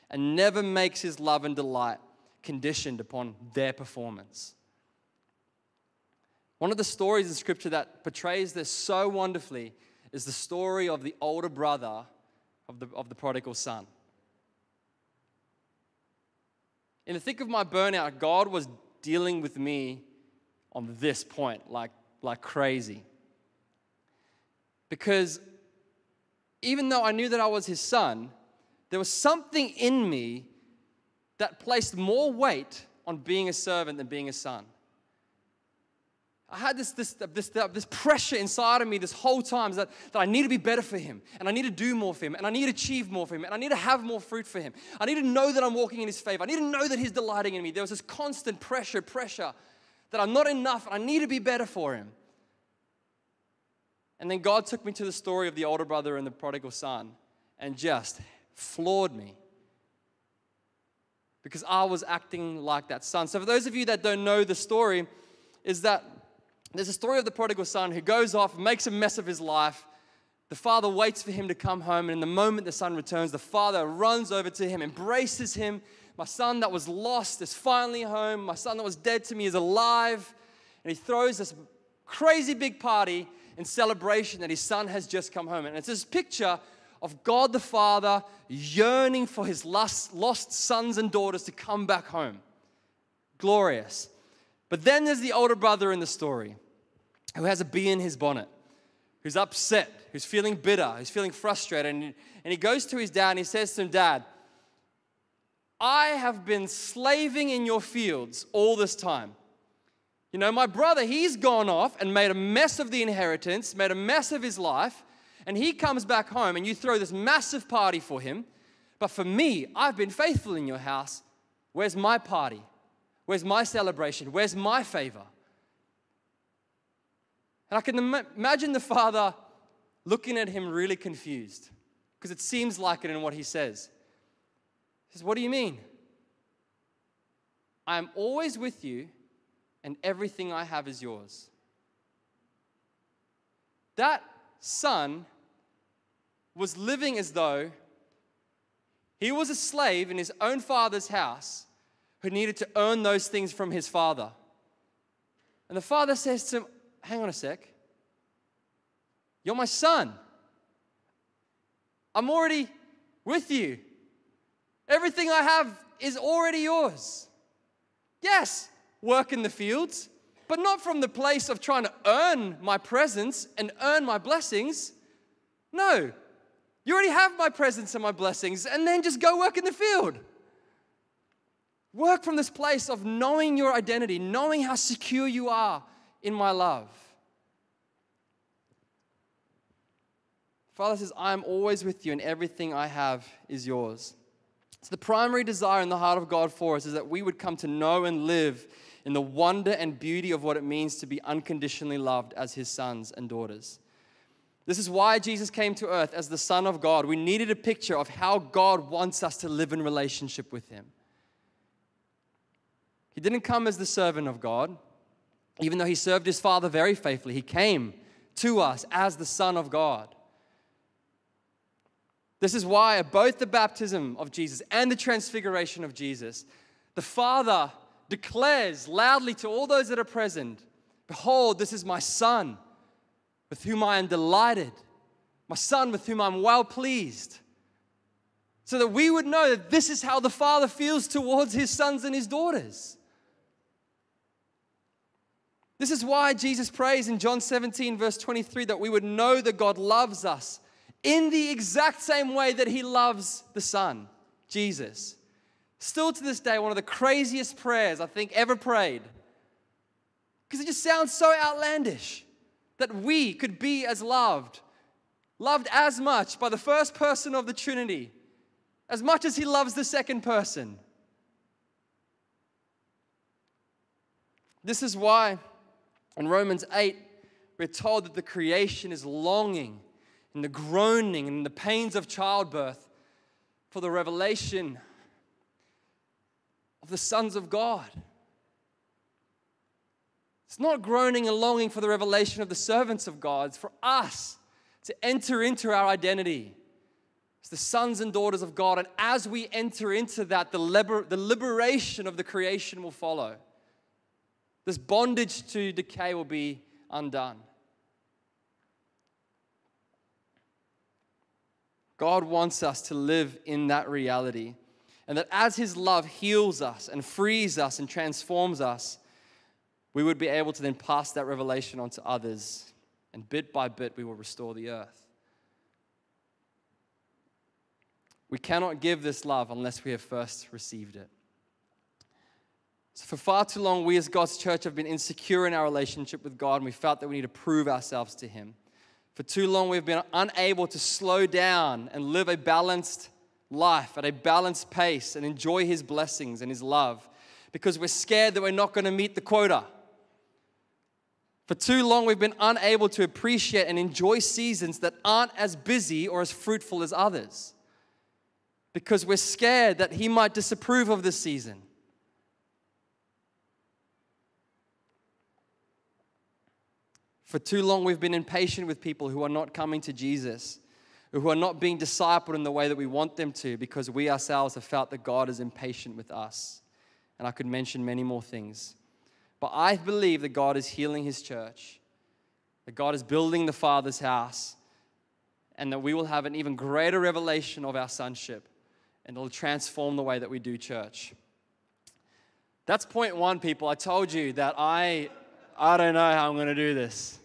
[0.10, 2.00] and never makes his love and delight
[2.42, 4.56] conditioned upon their performance.
[6.58, 9.74] One of the stories in Scripture that portrays this so wonderfully
[10.12, 12.06] is the story of the older brother
[12.68, 13.86] of the, of the prodigal son.
[17.06, 18.68] In the thick of my burnout, God was
[19.02, 20.02] dealing with me
[20.74, 23.04] on this point like, like crazy.
[24.90, 25.40] Because
[26.62, 28.30] even though I knew that I was his son,
[28.90, 30.46] there was something in me
[31.38, 34.66] that placed more weight on being a servant than being a son.
[36.52, 40.20] I had this, this, this, this pressure inside of me this whole time that, that
[40.20, 42.36] I need to be better for him, and I need to do more for him,
[42.36, 44.46] and I need to achieve more for him, and I need to have more fruit
[44.46, 44.74] for him.
[45.00, 46.44] I need to know that I'm walking in his favor.
[46.44, 47.72] I need to know that he's delighting in me.
[47.72, 49.54] There was this constant pressure, pressure
[50.12, 52.12] that I'm not enough, and I need to be better for him.
[54.20, 56.72] And then God took me to the story of the older brother and the prodigal
[56.72, 57.12] son
[57.60, 58.20] and just
[58.54, 59.36] floored me
[61.44, 63.28] because I was acting like that son.
[63.28, 65.08] So, for those of you that don't know the story,
[65.64, 66.04] is that
[66.74, 69.42] there's a story of the prodigal son who goes off, makes a mess of his
[69.42, 69.86] life.
[70.50, 73.32] The father waits for him to come home, and in the moment the son returns,
[73.32, 75.82] the father runs over to him, embraces him.
[76.18, 78.44] My son that was lost is finally home.
[78.44, 80.34] My son that was dead to me is alive.
[80.84, 81.54] And he throws this
[82.06, 85.66] crazy big party in celebration that his son has just come home.
[85.66, 86.60] And it's this picture
[87.02, 92.08] of God the Father yearning for his lost, lost sons and daughters to come back
[92.08, 92.40] home.
[93.38, 94.10] Glorious.
[94.72, 96.56] But then there's the older brother in the story
[97.36, 98.48] who has a bee in his bonnet,
[99.22, 101.94] who's upset, who's feeling bitter, who's feeling frustrated.
[101.94, 102.14] And,
[102.46, 104.24] and he goes to his dad and he says to him, Dad,
[105.78, 109.34] I have been slaving in your fields all this time.
[110.32, 113.92] You know, my brother, he's gone off and made a mess of the inheritance, made
[113.92, 115.04] a mess of his life,
[115.46, 118.46] and he comes back home and you throw this massive party for him.
[119.00, 121.24] But for me, I've been faithful in your house.
[121.74, 122.62] Where's my party?
[123.32, 124.34] Where's my celebration?
[124.34, 125.22] Where's my favor?
[127.70, 129.34] And I can Im- imagine the father
[130.04, 131.70] looking at him really confused
[132.20, 133.88] because it seems like it in what he says.
[135.08, 135.80] He says, What do you mean?
[137.88, 139.08] I am always with you,
[139.82, 141.48] and everything I have is yours.
[143.96, 144.22] That
[144.60, 145.26] son
[146.54, 147.72] was living as though
[149.22, 151.68] he was a slave in his own father's house
[152.22, 154.32] who needed to earn those things from his father.
[155.70, 156.66] And the father says to him,
[157.02, 157.68] Hang on a sec.
[159.44, 160.14] You're my son.
[162.14, 162.68] I'm already
[163.26, 163.80] with you.
[164.88, 167.28] Everything I have is already yours.
[168.22, 168.70] Yes,
[169.02, 170.10] work in the fields,
[170.48, 174.92] but not from the place of trying to earn my presence and earn my blessings.
[175.72, 176.12] No,
[176.84, 179.72] you already have my presence and my blessings, and then just go work in the
[179.72, 180.20] field.
[181.94, 185.84] Work from this place of knowing your identity, knowing how secure you are
[186.22, 186.90] in my love.
[190.74, 194.16] Father says, I am always with you, and everything I have is yours.
[194.82, 197.38] So, the primary desire in the heart of God for us is that we would
[197.38, 198.66] come to know and live
[199.06, 202.70] in the wonder and beauty of what it means to be unconditionally loved as his
[202.70, 203.80] sons and daughters.
[204.66, 207.06] This is why Jesus came to earth as the Son of God.
[207.06, 210.86] We needed a picture of how God wants us to live in relationship with him.
[213.14, 214.78] He didn't come as the servant of God,
[215.60, 217.34] even though he served his Father very faithfully.
[217.34, 217.94] He came
[218.38, 220.16] to us as the Son of God.
[222.40, 226.46] This is why at both the baptism of Jesus and the transfiguration of Jesus,
[226.96, 227.72] the Father
[228.10, 230.64] declares loudly to all those that are present
[231.08, 232.58] Behold, this is my Son,
[233.50, 234.72] with whom I am delighted,
[235.50, 237.40] my Son, with whom I'm well pleased.
[238.64, 242.06] So that we would know that this is how the Father feels towards his sons
[242.06, 242.96] and his daughters.
[245.82, 249.58] This is why Jesus prays in John 17, verse 23, that we would know that
[249.58, 250.60] God loves us
[251.02, 254.08] in the exact same way that He loves the Son,
[254.48, 255.16] Jesus.
[255.80, 259.02] Still to this day, one of the craziest prayers I think ever prayed.
[260.48, 262.26] Because it just sounds so outlandish
[262.78, 264.60] that we could be as loved,
[265.40, 268.12] loved as much by the first person of the Trinity,
[268.88, 270.78] as much as he loves the second person.
[274.64, 275.40] This is why
[276.22, 276.96] in Romans 8,
[277.58, 279.80] we're told that the creation is longing
[280.36, 282.88] and the groaning and the pains of childbirth
[283.70, 284.78] for the revelation
[286.84, 287.90] of the sons of God.
[290.46, 293.72] It's not groaning and longing for the revelation of the servants of God, it's for
[293.82, 294.38] us
[294.84, 296.54] to enter into our identity
[297.44, 298.78] as the sons and daughters of God.
[298.78, 303.38] And as we enter into that, the, liber- the liberation of the creation will follow.
[304.66, 307.38] This bondage to decay will be undone.
[311.98, 314.56] God wants us to live in that reality.
[315.08, 318.98] And that as His love heals us and frees us and transforms us,
[319.94, 322.72] we would be able to then pass that revelation on to others.
[323.14, 325.02] And bit by bit, we will restore the earth.
[328.30, 331.10] We cannot give this love unless we have first received it.
[333.02, 336.24] So, for far too long, we as God's church have been insecure in our relationship
[336.24, 338.54] with God, and we felt that we need to prove ourselves to Him.
[339.16, 343.10] For too long, we've been unable to slow down and live a balanced
[343.50, 347.10] life at a balanced pace and enjoy His blessings and His love
[347.52, 349.64] because we're scared that we're not going to meet the quota.
[351.48, 356.08] For too long, we've been unable to appreciate and enjoy seasons that aren't as busy
[356.08, 357.56] or as fruitful as others
[358.74, 361.64] because we're scared that He might disapprove of this season.
[367.32, 370.60] For too long, we've been impatient with people who are not coming to Jesus,
[371.14, 374.10] who are not being discipled in the way that we want them to, because we
[374.10, 376.62] ourselves have felt that God is impatient with us.
[377.18, 378.76] And I could mention many more things.
[379.40, 381.80] But I believe that God is healing His church,
[382.66, 384.58] that God is building the Father's house,
[385.56, 388.46] and that we will have an even greater revelation of our sonship,
[389.06, 391.14] and it'll transform the way that we do church.
[392.66, 393.70] That's point one, people.
[393.70, 395.10] I told you that I,
[395.58, 397.20] I don't know how I'm going to do this.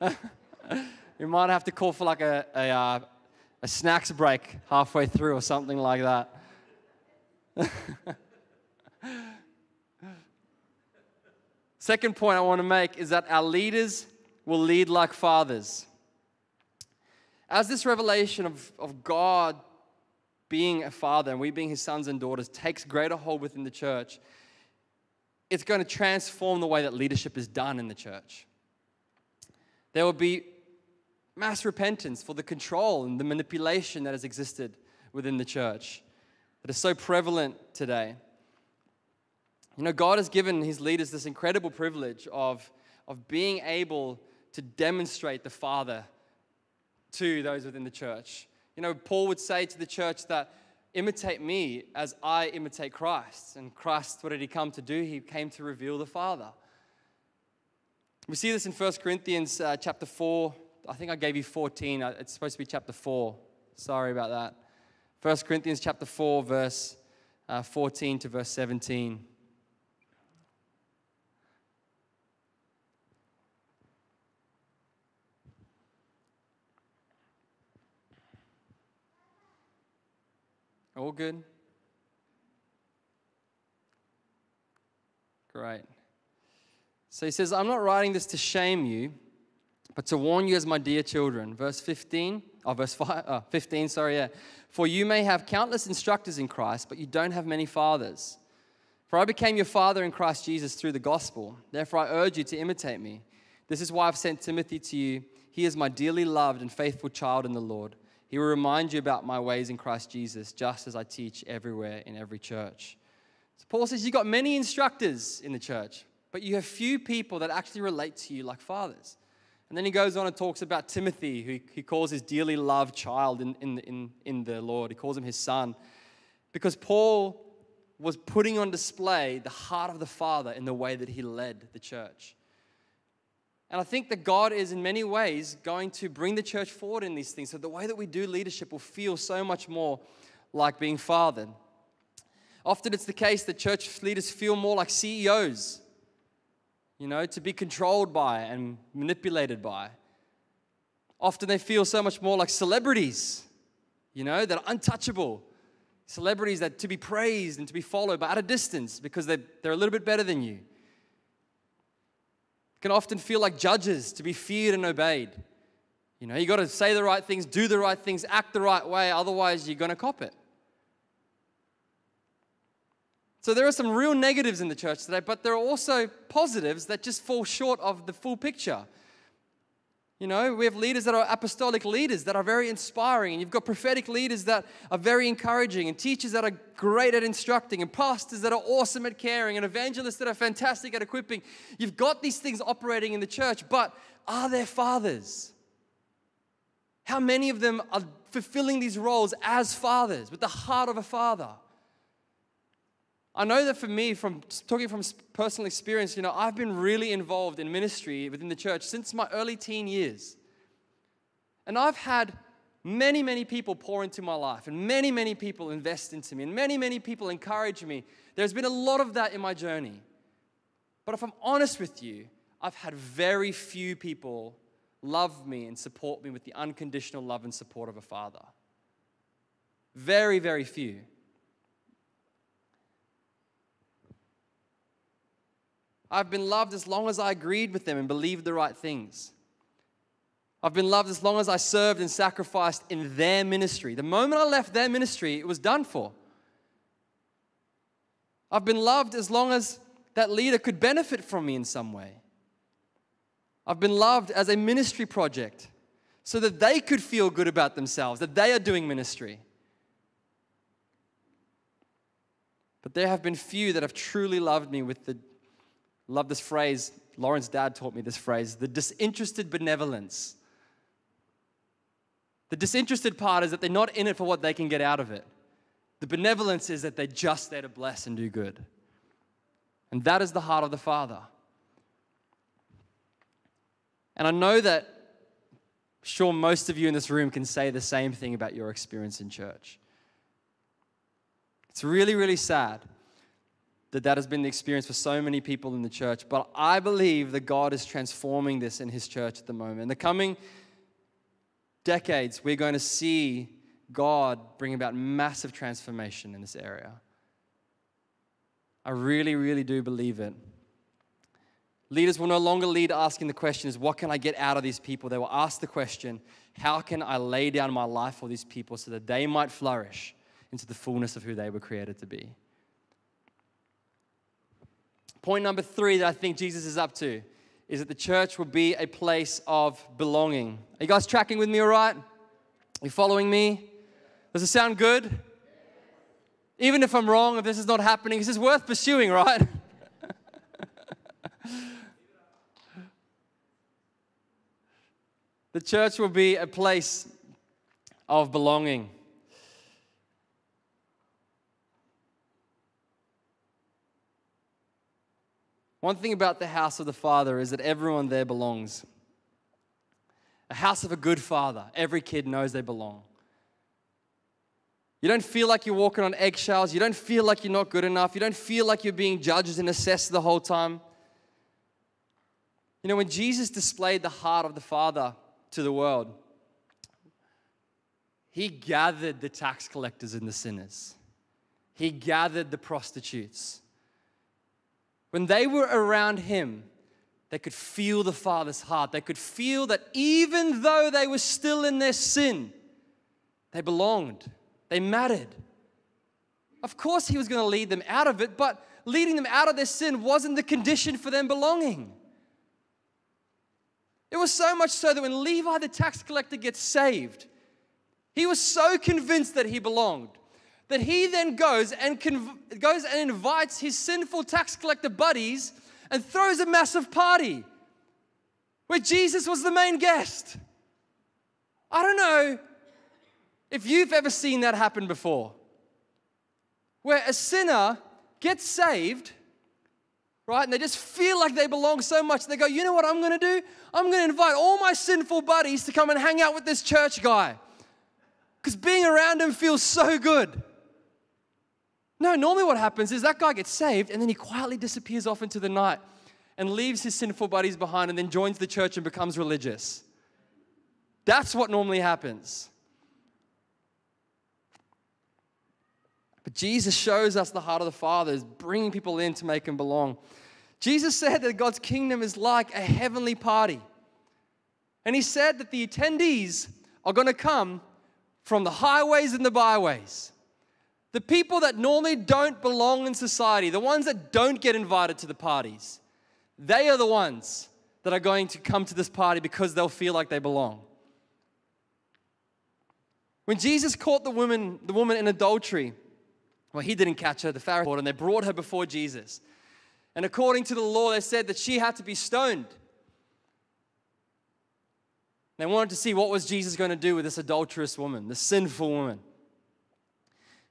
[1.18, 3.00] we might have to call for like a, a, uh,
[3.62, 6.32] a snacks break halfway through or something like that.
[11.78, 14.06] Second point I want to make is that our leaders
[14.44, 15.86] will lead like fathers.
[17.48, 19.56] As this revelation of, of God
[20.48, 23.70] being a father and we being his sons and daughters takes greater hold within the
[23.70, 24.18] church,
[25.48, 28.46] it's going to transform the way that leadership is done in the church.
[29.96, 30.42] There will be
[31.36, 34.76] mass repentance for the control and the manipulation that has existed
[35.14, 36.02] within the church
[36.60, 38.14] that is so prevalent today.
[39.78, 42.70] You know, God has given his leaders this incredible privilege of,
[43.08, 44.20] of being able
[44.52, 46.04] to demonstrate the Father
[47.12, 48.48] to those within the church.
[48.76, 50.52] You know, Paul would say to the church that
[50.92, 53.56] imitate me as I imitate Christ.
[53.56, 55.04] And Christ, what did he come to do?
[55.04, 56.48] He came to reveal the Father.
[58.28, 60.52] We see this in 1 Corinthians uh, chapter 4.
[60.88, 62.02] I think I gave you 14.
[62.02, 63.36] Uh, it's supposed to be chapter 4.
[63.76, 64.56] Sorry about that.
[65.22, 66.96] 1 Corinthians chapter 4, verse
[67.48, 69.24] uh, 14 to verse 17.
[80.96, 81.44] All good?
[85.52, 85.82] Great.
[87.16, 89.14] So he says, I'm not writing this to shame you,
[89.94, 91.54] but to warn you as my dear children.
[91.54, 94.28] Verse 15, oh, verse 5, oh, 15, sorry, yeah.
[94.68, 98.36] For you may have countless instructors in Christ, but you don't have many fathers.
[99.06, 101.56] For I became your father in Christ Jesus through the gospel.
[101.72, 103.22] Therefore, I urge you to imitate me.
[103.66, 105.24] This is why I've sent Timothy to you.
[105.50, 107.96] He is my dearly loved and faithful child in the Lord.
[108.28, 112.02] He will remind you about my ways in Christ Jesus, just as I teach everywhere
[112.04, 112.98] in every church.
[113.56, 117.38] So Paul says, You've got many instructors in the church, but you have few people
[117.40, 119.16] that actually relate to you like fathers.
[119.68, 122.94] And then he goes on and talks about Timothy, who he calls his dearly loved
[122.94, 124.90] child in, in, in, in the Lord.
[124.90, 125.74] He calls him his son.
[126.52, 127.42] Because Paul
[127.98, 131.68] was putting on display the heart of the Father in the way that he led
[131.72, 132.36] the church.
[133.70, 137.02] And I think that God is, in many ways, going to bring the church forward
[137.02, 137.50] in these things.
[137.50, 139.98] So the way that we do leadership will feel so much more
[140.52, 141.48] like being fathered.
[142.64, 145.80] Often it's the case that church leaders feel more like CEOs
[146.98, 149.90] you know, to be controlled by and manipulated by.
[151.20, 153.44] Often they feel so much more like celebrities,
[154.14, 155.42] you know, that are untouchable.
[156.06, 159.40] Celebrities that to be praised and to be followed, but at a distance because they're,
[159.62, 160.60] they're a little bit better than you.
[162.80, 165.30] can often feel like judges to be feared and obeyed.
[166.20, 168.60] You know, you got to say the right things, do the right things, act the
[168.60, 170.32] right way, otherwise, you're going to cop it.
[173.46, 176.86] So there are some real negatives in the church today, but there are also positives
[176.86, 178.84] that just fall short of the full picture.
[180.18, 183.52] You know, we have leaders that are apostolic leaders that are very inspiring, and you've
[183.52, 187.92] got prophetic leaders that are very encouraging, and teachers that are great at instructing, and
[187.92, 191.40] pastors that are awesome at caring, and evangelists that are fantastic at equipping.
[191.78, 195.52] You've got these things operating in the church, but are there fathers?
[197.04, 201.02] How many of them are fulfilling these roles as fathers with the heart of a
[201.04, 201.50] father?
[203.36, 205.02] I know that for me, from talking from
[205.34, 209.28] personal experience, you know, I've been really involved in ministry within the church since my
[209.30, 210.36] early teen years.
[211.66, 212.32] And I've had
[212.82, 216.54] many, many people pour into my life, and many, many people invest into me, and
[216.54, 218.04] many, many people encourage me.
[218.36, 220.00] There's been a lot of that in my journey.
[221.04, 222.28] But if I'm honest with you,
[222.62, 224.56] I've had very few people
[225.02, 228.42] love me and support me with the unconditional love and support of a father.
[229.94, 231.00] Very, very few.
[236.10, 239.32] I've been loved as long as I agreed with them and believed the right things.
[240.62, 243.94] I've been loved as long as I served and sacrificed in their ministry.
[243.94, 246.12] The moment I left their ministry, it was done for.
[248.50, 249.78] I've been loved as long as
[250.14, 252.12] that leader could benefit from me in some way.
[253.66, 255.68] I've been loved as a ministry project
[256.22, 259.40] so that they could feel good about themselves, that they are doing ministry.
[262.82, 265.18] But there have been few that have truly loved me with the
[266.08, 266.92] Love this phrase.
[267.16, 270.36] Lauren's dad taught me this phrase the disinterested benevolence.
[272.48, 275.00] The disinterested part is that they're not in it for what they can get out
[275.00, 275.24] of it.
[275.98, 278.64] The benevolence is that they're just there to bless and do good.
[279.90, 281.18] And that is the heart of the Father.
[284.16, 284.86] And I know that,
[286.02, 289.20] sure, most of you in this room can say the same thing about your experience
[289.20, 289.78] in church.
[291.70, 292.80] It's really, really sad
[293.92, 296.28] that that has been the experience for so many people in the church.
[296.28, 299.82] But I believe that God is transforming this in His church at the moment.
[299.82, 300.36] In the coming
[301.84, 303.48] decades, we're going to see
[303.92, 306.92] God bring about massive transformation in this area.
[308.84, 310.34] I really, really do believe it.
[311.88, 314.64] Leaders will no longer lead asking the question is what can I get out of
[314.64, 315.08] these people?
[315.08, 316.20] They will ask the question,
[316.54, 320.14] how can I lay down my life for these people so that they might flourish
[320.50, 322.34] into the fullness of who they were created to be?
[325.26, 327.20] Point number three that I think Jesus is up to
[327.66, 330.56] is that the church will be a place of belonging.
[330.78, 331.96] Are you guys tracking with me all right?
[331.96, 332.02] Are
[332.80, 333.68] you following me?
[334.32, 335.18] Does it sound good?
[336.60, 339.42] Even if I'm wrong, if this is not happening, this is worth pursuing, right?
[345.52, 347.08] the church will be a place
[348.08, 348.90] of belonging.
[355.86, 358.84] One thing about the house of the Father is that everyone there belongs.
[360.50, 363.02] A house of a good father, every kid knows they belong.
[365.00, 366.74] You don't feel like you're walking on eggshells.
[366.74, 368.16] You don't feel like you're not good enough.
[368.16, 370.80] You don't feel like you're being judged and assessed the whole time.
[372.82, 375.14] You know, when Jesus displayed the heart of the Father
[375.52, 376.12] to the world,
[378.32, 380.96] he gathered the tax collectors and the sinners,
[381.74, 383.60] he gathered the prostitutes.
[385.10, 386.64] When they were around him,
[387.30, 388.92] they could feel the Father's heart.
[388.92, 392.52] They could feel that even though they were still in their sin,
[393.52, 394.30] they belonged,
[394.68, 395.28] they mattered.
[396.62, 399.48] Of course, he was going to lead them out of it, but leading them out
[399.48, 401.92] of their sin wasn't the condition for them belonging.
[404.10, 407.26] It was so much so that when Levi the tax collector gets saved,
[408.14, 410.10] he was so convinced that he belonged
[410.68, 415.52] that he then goes and conv- goes and invites his sinful tax collector buddies
[415.90, 417.44] and throws a massive party
[418.66, 420.36] where Jesus was the main guest.
[421.70, 422.38] I don't know
[423.50, 425.32] if you've ever seen that happen before,
[426.82, 427.78] where a sinner
[428.18, 429.12] gets saved,
[430.26, 432.84] right, and they just feel like they belong so much, they go, you know what
[432.84, 433.40] I'm gonna do?
[433.72, 437.02] I'm gonna invite all my sinful buddies to come and hang out with this church
[437.02, 437.36] guy.
[438.42, 440.42] Because being around him feels so good.
[441.98, 445.22] No, normally what happens is that guy gets saved and then he quietly disappears off
[445.22, 445.78] into the night
[446.36, 449.82] and leaves his sinful buddies behind and then joins the church and becomes religious.
[451.06, 452.50] That's what normally happens.
[456.24, 459.44] But Jesus shows us the heart of the Father is bringing people in to make
[459.44, 459.96] them belong.
[460.58, 463.60] Jesus said that God's kingdom is like a heavenly party.
[464.84, 466.48] And he said that the attendees
[466.84, 467.60] are going to come
[468.24, 470.12] from the highways and the byways.
[470.96, 475.06] The people that normally don't belong in society, the ones that don't get invited to
[475.06, 475.78] the parties,
[476.38, 477.50] they are the ones
[477.82, 480.62] that are going to come to this party because they'll feel like they belong.
[483.26, 485.74] When Jesus caught the woman, the woman in adultery,
[486.54, 489.20] well, he didn't catch her, the Pharisees, and they brought her before Jesus.
[489.94, 492.46] And according to the law, they said that she had to be stoned.
[495.36, 498.14] They wanted to see what was Jesus going to do with this adulterous woman, the
[498.14, 499.00] sinful woman.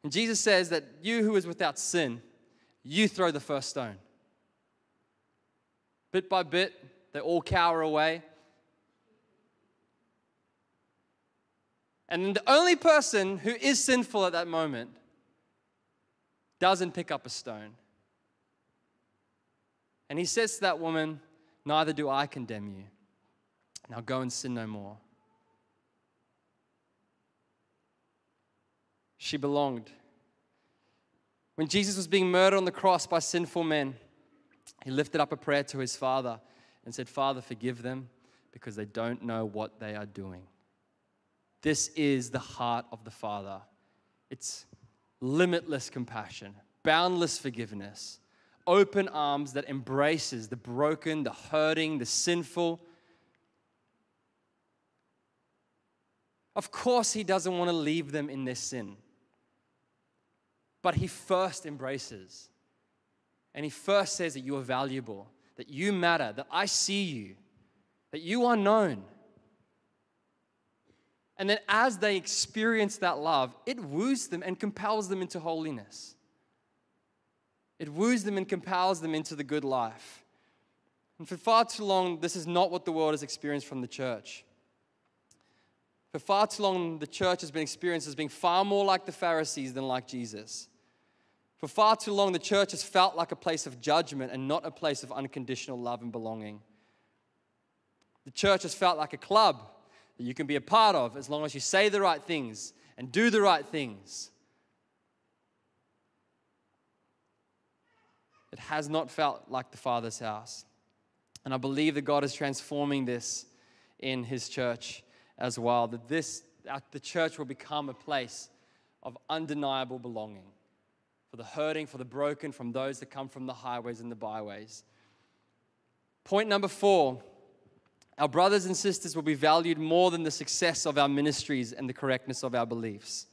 [0.05, 2.21] And Jesus says that you who is without sin,
[2.83, 3.95] you throw the first stone.
[6.11, 6.75] Bit by bit,
[7.11, 8.21] they all cower away.
[12.07, 14.91] And the only person who is sinful at that moment
[16.59, 17.71] doesn't pick up a stone.
[20.11, 21.19] And he says to that woman,
[21.65, 22.83] Neither do I condemn you.
[23.89, 24.97] Now go and sin no more.
[29.17, 29.89] She belonged.
[31.55, 33.95] When Jesus was being murdered on the cross by sinful men,
[34.83, 36.39] he lifted up a prayer to his Father
[36.83, 38.09] and said, Father, forgive them
[38.51, 40.43] because they don't know what they are doing.
[41.61, 43.61] This is the heart of the Father.
[44.29, 44.65] It's
[45.21, 48.19] limitless compassion, boundless forgiveness,
[48.67, 52.81] open arms that embraces the broken, the hurting, the sinful
[56.55, 58.95] Of course, he doesn't want to leave them in their sin.
[60.85, 62.47] But he first embraces.
[63.55, 67.37] And he first says that you are valuable, that you matter, that I see you,
[68.11, 69.03] that you are known.
[71.37, 76.13] And then as they experience that love, it woos them and compels them into holiness.
[77.79, 80.23] It woos them and compels them into the good life.
[81.17, 83.87] And for far too long, this is not what the world has experienced from the
[83.87, 84.45] church.
[86.11, 89.11] For far too long, the church has been experienced as being far more like the
[89.11, 90.67] Pharisees than like Jesus.
[91.57, 94.65] For far too long, the church has felt like a place of judgment and not
[94.65, 96.61] a place of unconditional love and belonging.
[98.25, 99.61] The church has felt like a club
[100.17, 102.73] that you can be a part of as long as you say the right things
[102.97, 104.31] and do the right things.
[108.51, 110.65] It has not felt like the Father's house.
[111.43, 113.45] And I believe that God is transforming this
[113.99, 115.03] in His church
[115.37, 116.43] as well, that this,
[116.91, 118.49] the church will become a place
[119.03, 120.45] of undeniable belonging
[121.35, 124.15] for the hurting, for the broken, from those that come from the highways and the
[124.15, 124.85] byways.
[126.23, 127.21] Point number four
[128.17, 131.89] our brothers and sisters will be valued more than the success of our ministries and
[131.89, 133.25] the correctness of our beliefs.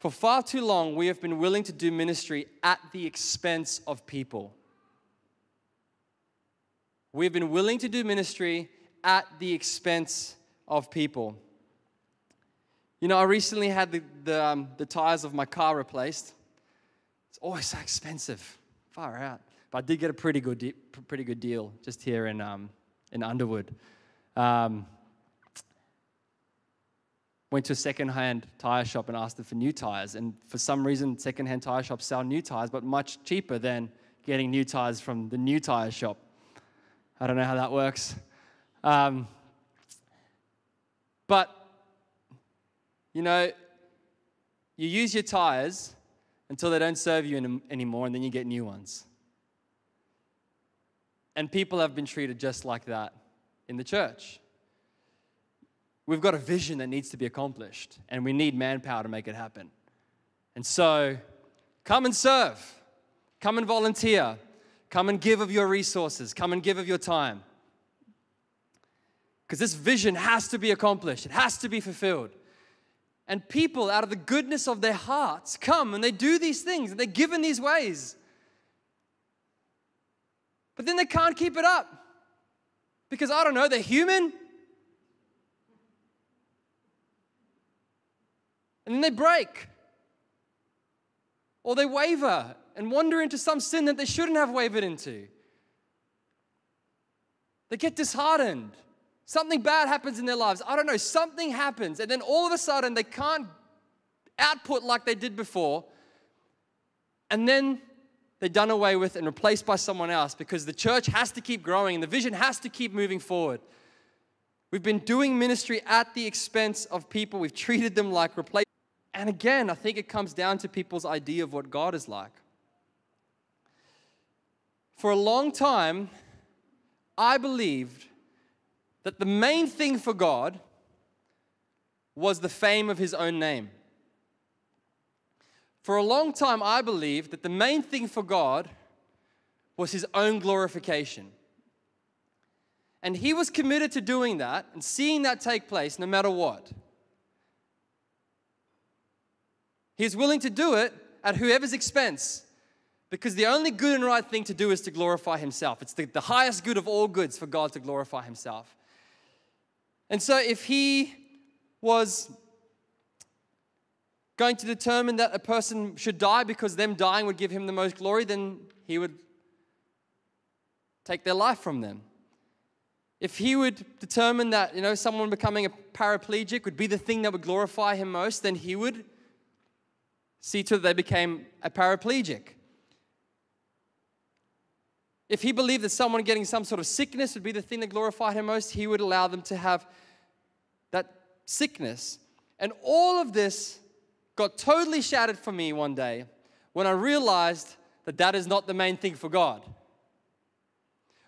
[0.00, 4.04] For far too long, we have been willing to do ministry at the expense of
[4.04, 4.52] people.
[7.12, 8.68] We have been willing to do ministry
[9.04, 10.34] at the expense
[10.66, 11.36] of people.
[13.00, 16.34] You know, I recently had the, the, um, the tires of my car replaced.
[17.30, 18.58] It's always so expensive,
[18.90, 19.40] far out.
[19.70, 20.72] But I did get a pretty good, de-
[21.06, 22.70] pretty good deal just here in, um,
[23.12, 23.74] in Underwood.
[24.36, 24.86] Um,
[27.50, 30.14] went to a second-hand tire shop and asked them for new tires.
[30.14, 33.90] And for some reason, second-hand tire shops sell new tires, but much cheaper than
[34.26, 36.18] getting new tires from the new tire shop.
[37.20, 38.14] I don't know how that works.
[38.84, 39.26] Um,
[41.26, 41.54] but,
[43.12, 43.50] you know,
[44.76, 45.94] you use your tires
[46.50, 49.04] until they don't serve you anymore, and then you get new ones.
[51.36, 53.12] And people have been treated just like that
[53.68, 54.40] in the church.
[56.06, 59.28] We've got a vision that needs to be accomplished, and we need manpower to make
[59.28, 59.70] it happen.
[60.56, 61.18] And so,
[61.84, 62.58] come and serve,
[63.40, 64.38] come and volunteer,
[64.88, 67.42] come and give of your resources, come and give of your time.
[69.46, 72.30] Because this vision has to be accomplished, it has to be fulfilled.
[73.28, 76.90] And people, out of the goodness of their hearts, come and they do these things
[76.90, 78.16] and they give in these ways.
[80.74, 81.86] But then they can't keep it up.
[83.10, 84.32] Because I don't know, they're human.
[88.86, 89.68] And then they break.
[91.62, 95.28] Or they waver and wander into some sin that they shouldn't have wavered into.
[97.68, 98.70] They get disheartened.
[99.28, 100.62] Something bad happens in their lives.
[100.66, 102.00] I don't know, something happens.
[102.00, 103.46] And then all of a sudden, they can't
[104.38, 105.84] output like they did before.
[107.30, 107.82] And then
[108.40, 111.62] they're done away with and replaced by someone else because the church has to keep
[111.62, 113.60] growing and the vision has to keep moving forward.
[114.70, 117.38] We've been doing ministry at the expense of people.
[117.38, 118.64] We've treated them like replace.
[119.12, 122.32] And again, I think it comes down to people's idea of what God is like.
[124.96, 126.08] for a long time,
[127.18, 128.07] I believed
[129.08, 130.60] that the main thing for God
[132.14, 133.70] was the fame of his own name.
[135.80, 138.68] For a long time, I believed that the main thing for God
[139.78, 141.30] was his own glorification.
[143.02, 146.70] And he was committed to doing that and seeing that take place no matter what.
[149.96, 150.92] He's willing to do it
[151.24, 152.42] at whoever's expense
[153.08, 155.80] because the only good and right thing to do is to glorify himself.
[155.80, 158.74] It's the, the highest good of all goods for God to glorify himself.
[160.10, 161.14] And so if he
[161.80, 162.30] was
[164.36, 167.72] going to determine that a person should die because them dying would give him the
[167.72, 169.18] most glory, then he would
[171.04, 172.02] take their life from them.
[173.20, 177.22] If he would determine that, you know, someone becoming a paraplegic would be the thing
[177.22, 179.04] that would glorify him most, then he would
[180.40, 182.54] see to that they became a paraplegic.
[185.28, 187.88] If he believed that someone getting some sort of sickness would be the thing that
[187.88, 189.86] glorified him most, he would allow them to have
[190.90, 191.12] that
[191.44, 192.18] sickness.
[192.58, 193.78] And all of this
[194.36, 196.24] got totally shattered for me one day
[196.72, 197.74] when I realized
[198.04, 199.62] that that is not the main thing for God.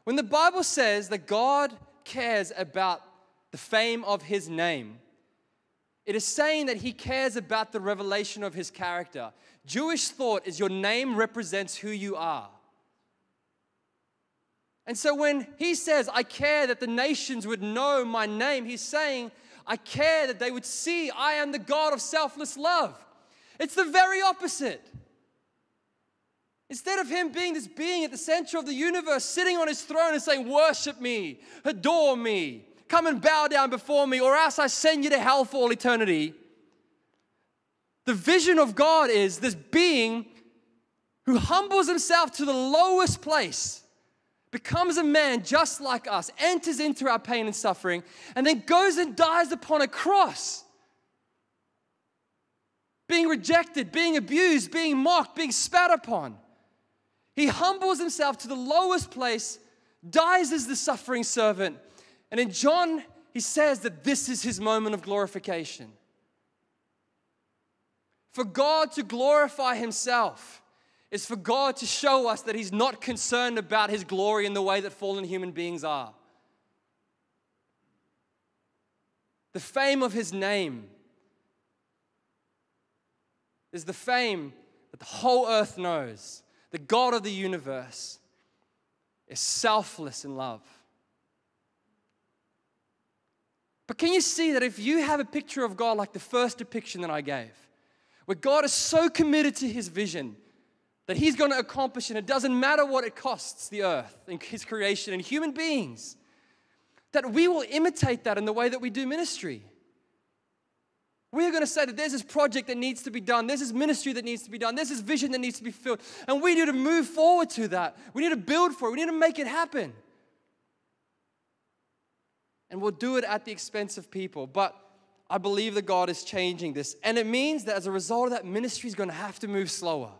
[0.05, 3.03] When the Bible says that God cares about
[3.51, 4.99] the fame of his name,
[6.07, 9.33] it is saying that he cares about the revelation of his character.
[9.67, 12.49] Jewish thought is your name represents who you are.
[14.91, 18.81] And so when he says, I care that the nations would know my name, he's
[18.81, 19.31] saying,
[19.65, 22.99] I care that they would see I am the God of selfless love.
[23.61, 24.85] It's the very opposite.
[26.69, 29.81] Instead of him being this being at the center of the universe, sitting on his
[29.81, 34.59] throne and saying, Worship me, adore me, come and bow down before me, or else
[34.59, 36.35] I send you to hell for all eternity.
[38.07, 40.27] The vision of God is this being
[41.27, 43.85] who humbles himself to the lowest place
[44.51, 48.03] becomes a man just like us, enters into our pain and suffering,
[48.35, 50.65] and then goes and dies upon a cross.
[53.09, 56.37] Being rejected, being abused, being mocked, being spat upon.
[57.37, 59.59] He humbles himself to the lowest place,
[60.09, 61.79] dies as the suffering servant.
[62.31, 65.93] And in John, he says that this is his moment of glorification.
[68.33, 70.60] For God to glorify himself
[71.11, 74.63] is for God to show us that He's not concerned about His glory in the
[74.63, 76.13] way that fallen human beings are.
[79.53, 80.89] The fame of His name
[83.73, 84.53] is the fame
[84.91, 86.43] that the whole earth knows.
[86.71, 88.19] The God of the universe
[89.27, 90.63] is selfless in love.
[93.87, 96.59] But can you see that if you have a picture of God like the first
[96.59, 97.51] depiction that I gave,
[98.25, 100.37] where God is so committed to his vision
[101.11, 104.41] that He's going to accomplish, and it doesn't matter what it costs the earth and
[104.41, 106.17] His creation and human beings,
[107.11, 109.65] that we will imitate that in the way that we do ministry.
[111.33, 113.59] We are going to say that there's this project that needs to be done, there's
[113.59, 116.01] this ministry that needs to be done, there's this vision that needs to be filled,
[116.29, 117.99] and we need to move forward to that.
[118.15, 119.93] We need to build for it, we need to make it happen.
[122.71, 124.47] And we'll do it at the expense of people.
[124.47, 124.77] But
[125.29, 126.95] I believe that God is changing this.
[127.03, 129.49] And it means that as a result of that, ministry is going to have to
[129.49, 130.13] move slower.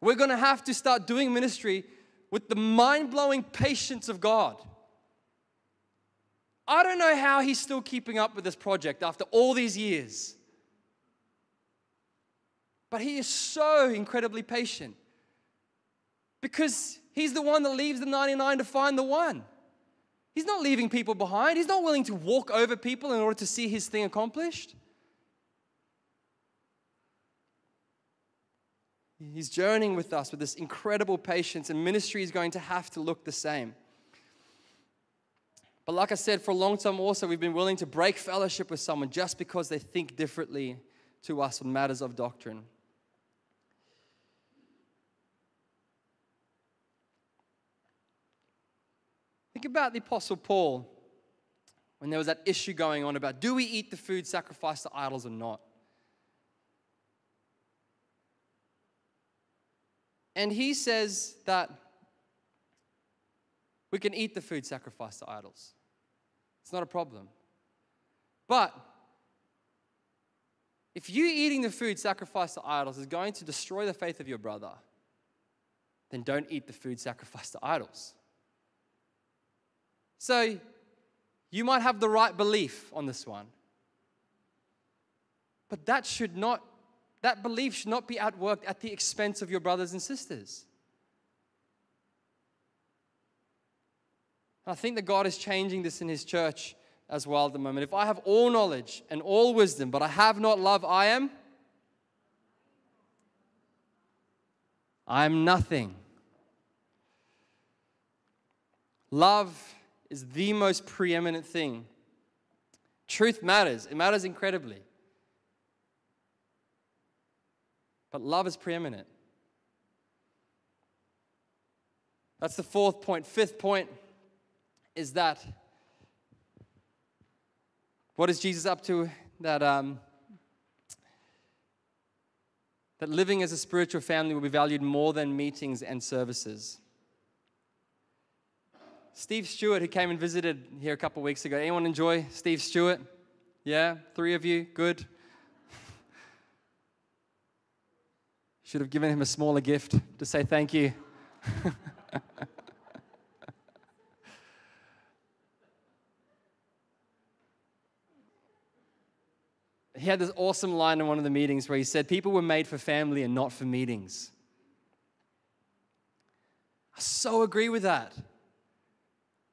[0.00, 1.84] We're going to have to start doing ministry
[2.30, 4.62] with the mind blowing patience of God.
[6.66, 10.36] I don't know how he's still keeping up with this project after all these years.
[12.90, 14.94] But he is so incredibly patient
[16.40, 19.44] because he's the one that leaves the 99 to find the one.
[20.34, 23.46] He's not leaving people behind, he's not willing to walk over people in order to
[23.46, 24.74] see his thing accomplished.
[29.18, 33.00] He's journeying with us with this incredible patience, and ministry is going to have to
[33.00, 33.74] look the same.
[35.84, 38.70] But like I said, for a long time also, we've been willing to break fellowship
[38.70, 40.76] with someone just because they think differently
[41.22, 42.62] to us on matters of doctrine.
[49.52, 50.88] Think about the Apostle Paul
[51.98, 54.90] when there was that issue going on about do we eat the food sacrificed to
[54.94, 55.60] idols or not?
[60.38, 61.68] And he says that
[63.90, 65.74] we can eat the food sacrificed to idols.
[66.62, 67.28] It's not a problem.
[68.46, 68.72] But
[70.94, 74.28] if you eating the food sacrificed to idols is going to destroy the faith of
[74.28, 74.70] your brother,
[76.10, 78.14] then don't eat the food sacrificed to idols.
[80.18, 80.56] So
[81.50, 83.46] you might have the right belief on this one.
[85.68, 86.62] But that should not
[87.22, 90.64] that belief should not be outworked at the expense of your brothers and sisters.
[94.66, 96.76] I think that God is changing this in His church
[97.08, 97.84] as well at the moment.
[97.84, 101.30] If I have all knowledge and all wisdom, but I have not love, I am.
[105.06, 105.94] I am nothing.
[109.10, 109.74] Love
[110.10, 111.86] is the most preeminent thing.
[113.06, 114.82] Truth matters, it matters incredibly.
[118.10, 119.06] But love is preeminent.
[122.40, 123.26] That's the fourth point.
[123.26, 123.88] Fifth point
[124.94, 125.44] is that
[128.18, 129.08] what is Jesus up to?
[129.40, 130.00] That, um,
[132.98, 136.78] that living as a spiritual family will be valued more than meetings and services.
[139.12, 141.56] Steve Stewart, who came and visited here a couple weeks ago.
[141.56, 143.00] Anyone enjoy Steve Stewart?
[143.62, 145.06] Yeah, three of you, good.
[148.68, 150.92] Should have given him a smaller gift to say thank you.
[159.96, 162.42] he had this awesome line in one of the meetings where he said, People were
[162.42, 164.32] made for family and not for meetings.
[166.94, 168.12] I so agree with that.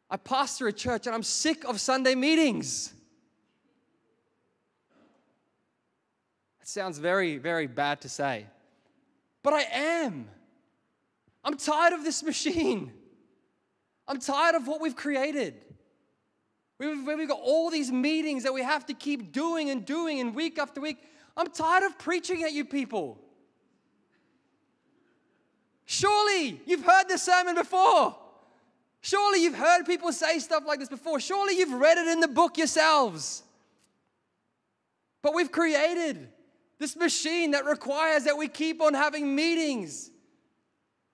[0.09, 2.93] I pastor a church and I'm sick of Sunday meetings.
[6.59, 8.47] It sounds very, very bad to say,
[9.45, 10.27] but I am.
[11.43, 12.91] I'm tired of this machine.
[14.07, 15.53] I'm tired of what we've created.
[16.79, 20.33] We've, we've got all these meetings that we have to keep doing and doing and
[20.33, 20.97] week after week.
[21.37, 23.19] I'm tired of preaching at you people.
[25.85, 28.17] Surely you've heard this sermon before.
[29.01, 31.19] Surely you've heard people say stuff like this before.
[31.19, 33.43] Surely you've read it in the book yourselves.
[35.21, 36.29] But we've created
[36.79, 40.11] this machine that requires that we keep on having meetings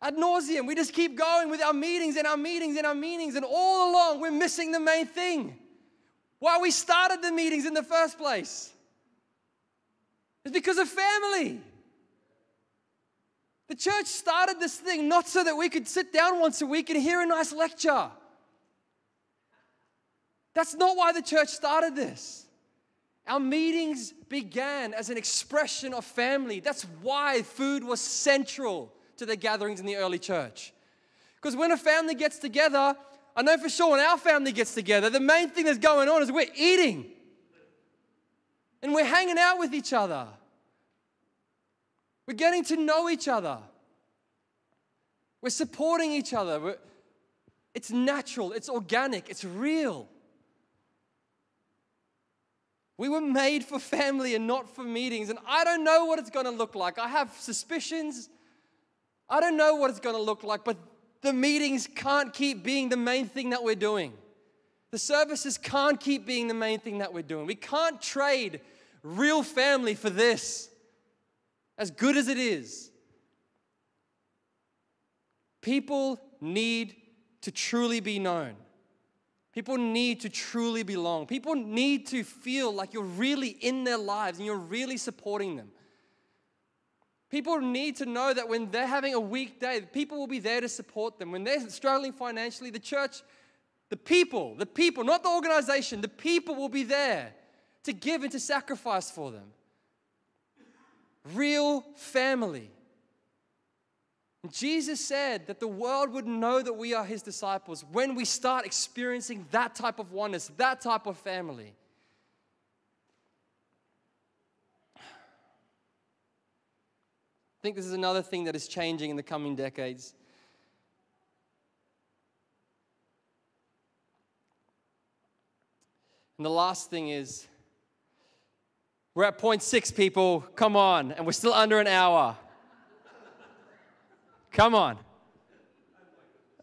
[0.02, 0.68] ad nauseum.
[0.68, 3.92] We just keep going with our meetings and our meetings and our meetings, and all
[3.92, 5.58] along we're missing the main thing.
[6.40, 8.72] Why we started the meetings in the first place.
[10.44, 11.62] It's because of family.
[13.68, 16.90] The church started this thing not so that we could sit down once a week
[16.90, 18.10] and hear a nice lecture.
[20.54, 22.46] That's not why the church started this.
[23.28, 26.60] Our meetings began as an expression of family.
[26.60, 30.74] That's why food was central to the gatherings in the early church.
[31.36, 32.96] Because when a family gets together,
[33.36, 36.22] I know for sure when our family gets together, the main thing that's going on
[36.22, 37.06] is we're eating
[38.82, 40.28] and we're hanging out with each other.
[42.28, 43.58] We're getting to know each other.
[45.42, 46.60] We're supporting each other.
[46.60, 46.78] We're,
[47.74, 50.08] it's natural, it's organic, it's real.
[53.02, 55.32] We were made for family and not for meetings.
[55.32, 57.00] And I don't know what it's going to look like.
[57.00, 58.30] I have suspicions.
[59.28, 60.78] I don't know what it's going to look like, but
[61.24, 64.14] the meetings can't keep being the main thing that we're doing.
[64.92, 67.48] The services can't keep being the main thing that we're doing.
[67.48, 68.62] We can't trade
[69.02, 70.70] real family for this,
[71.80, 72.92] as good as it is.
[75.64, 76.98] People need
[77.42, 78.54] to truly be known.
[79.54, 81.28] People need to truly belong.
[81.28, 85.70] People need to feel like you're really in their lives and you're really supporting them.
[87.30, 90.62] People need to know that when they're having a weak day, people will be there
[90.62, 91.32] to support them.
[91.32, 93.24] When they're struggling financially, the church,
[93.90, 97.34] the people, the people, not the organization, the people will be there
[97.84, 99.48] to give and to sacrifice for them.
[101.34, 102.70] Real family.
[104.50, 108.66] Jesus said that the world would know that we are his disciples when we start
[108.66, 111.76] experiencing that type of oneness, that type of family.
[114.96, 115.00] I
[117.62, 120.16] think this is another thing that is changing in the coming decades.
[126.40, 127.48] And the last thing is
[129.14, 130.42] we're at point six, people.
[130.56, 131.12] Come on.
[131.12, 132.36] And we're still under an hour.
[134.52, 134.98] Come on.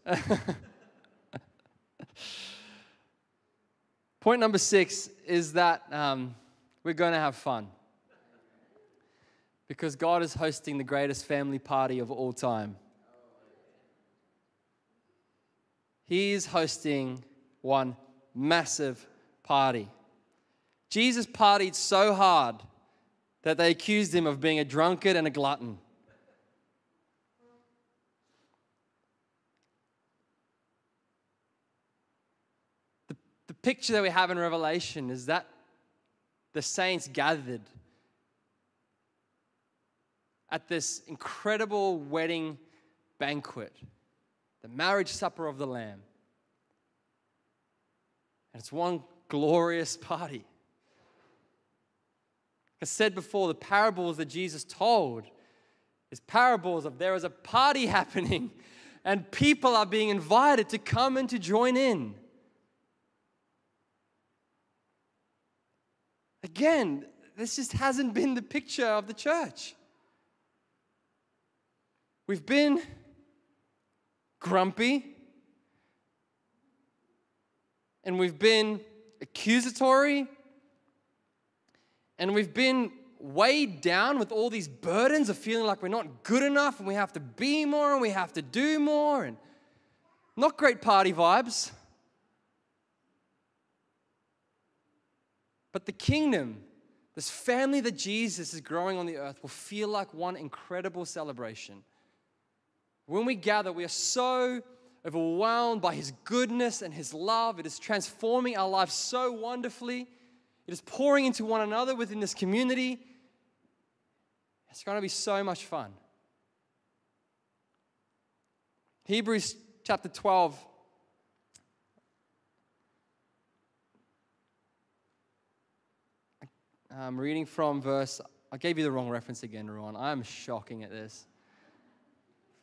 [4.19, 6.35] point number six is that um,
[6.83, 7.67] we're going to have fun
[9.67, 12.75] because God is hosting the greatest family party of all time.
[16.05, 17.23] He is hosting
[17.61, 17.95] one
[18.35, 19.05] massive
[19.43, 19.87] party.
[20.89, 22.57] Jesus partied so hard
[23.43, 25.77] that they accused him of being a drunkard and a glutton.
[33.61, 35.47] Picture that we have in Revelation is that
[36.53, 37.61] the saints gathered
[40.51, 42.57] at this incredible wedding
[43.19, 43.75] banquet,
[44.61, 46.01] the marriage supper of the Lamb.
[48.53, 50.45] And it's one glorious party.
[52.81, 55.25] I said before, the parables that Jesus told
[56.11, 58.51] is parables of there is a party happening
[59.05, 62.15] and people are being invited to come and to join in.
[66.55, 67.05] Again,
[67.37, 69.75] this just hasn't been the picture of the church.
[72.25, 72.81] We've been
[74.39, 75.05] grumpy
[78.03, 78.81] and we've been
[79.21, 80.27] accusatory
[82.17, 86.41] and we've been weighed down with all these burdens of feeling like we're not good
[86.41, 89.37] enough and we have to be more and we have to do more and
[90.35, 91.71] not great party vibes.
[95.71, 96.61] But the kingdom,
[97.15, 101.83] this family that Jesus is growing on the earth, will feel like one incredible celebration.
[103.05, 104.61] When we gather, we are so
[105.05, 107.59] overwhelmed by His goodness and His love.
[107.59, 110.07] It is transforming our lives so wonderfully.
[110.67, 112.99] It is pouring into one another within this community.
[114.69, 115.91] It's going to be so much fun.
[119.05, 120.55] Hebrews chapter 12
[126.91, 128.19] I'm reading from verse,
[128.51, 129.95] I gave you the wrong reference again, Ruan.
[129.95, 131.27] I'm shocking at this.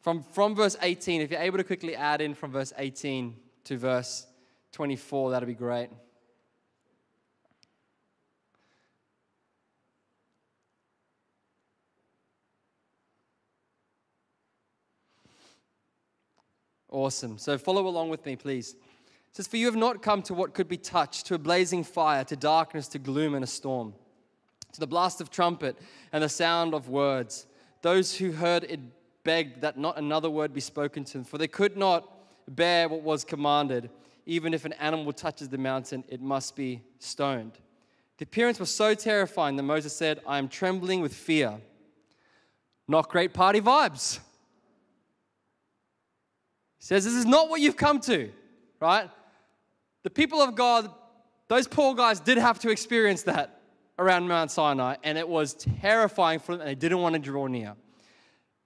[0.00, 3.78] From, from verse 18, if you're able to quickly add in from verse 18 to
[3.78, 4.26] verse
[4.72, 5.90] 24, that'd be great.
[16.88, 17.38] Awesome.
[17.38, 18.72] So follow along with me, please.
[18.72, 21.84] It says, For you have not come to what could be touched, to a blazing
[21.84, 23.94] fire, to darkness, to gloom and a storm
[24.76, 25.76] to the blast of trumpet
[26.12, 27.46] and the sound of words.
[27.82, 28.78] Those who heard it
[29.24, 32.08] begged that not another word be spoken to them, for they could not
[32.46, 33.90] bear what was commanded.
[34.26, 37.52] Even if an animal touches the mountain, it must be stoned.
[38.18, 41.58] The appearance was so terrifying that Moses said, I am trembling with fear.
[42.86, 44.18] Not great party vibes.
[46.78, 48.30] He says, This is not what you've come to,
[48.80, 49.10] right?
[50.02, 50.90] The people of God,
[51.48, 53.55] those poor guys did have to experience that
[53.98, 57.46] around Mount Sinai, and it was terrifying for them, and they didn't want to draw
[57.46, 57.74] near.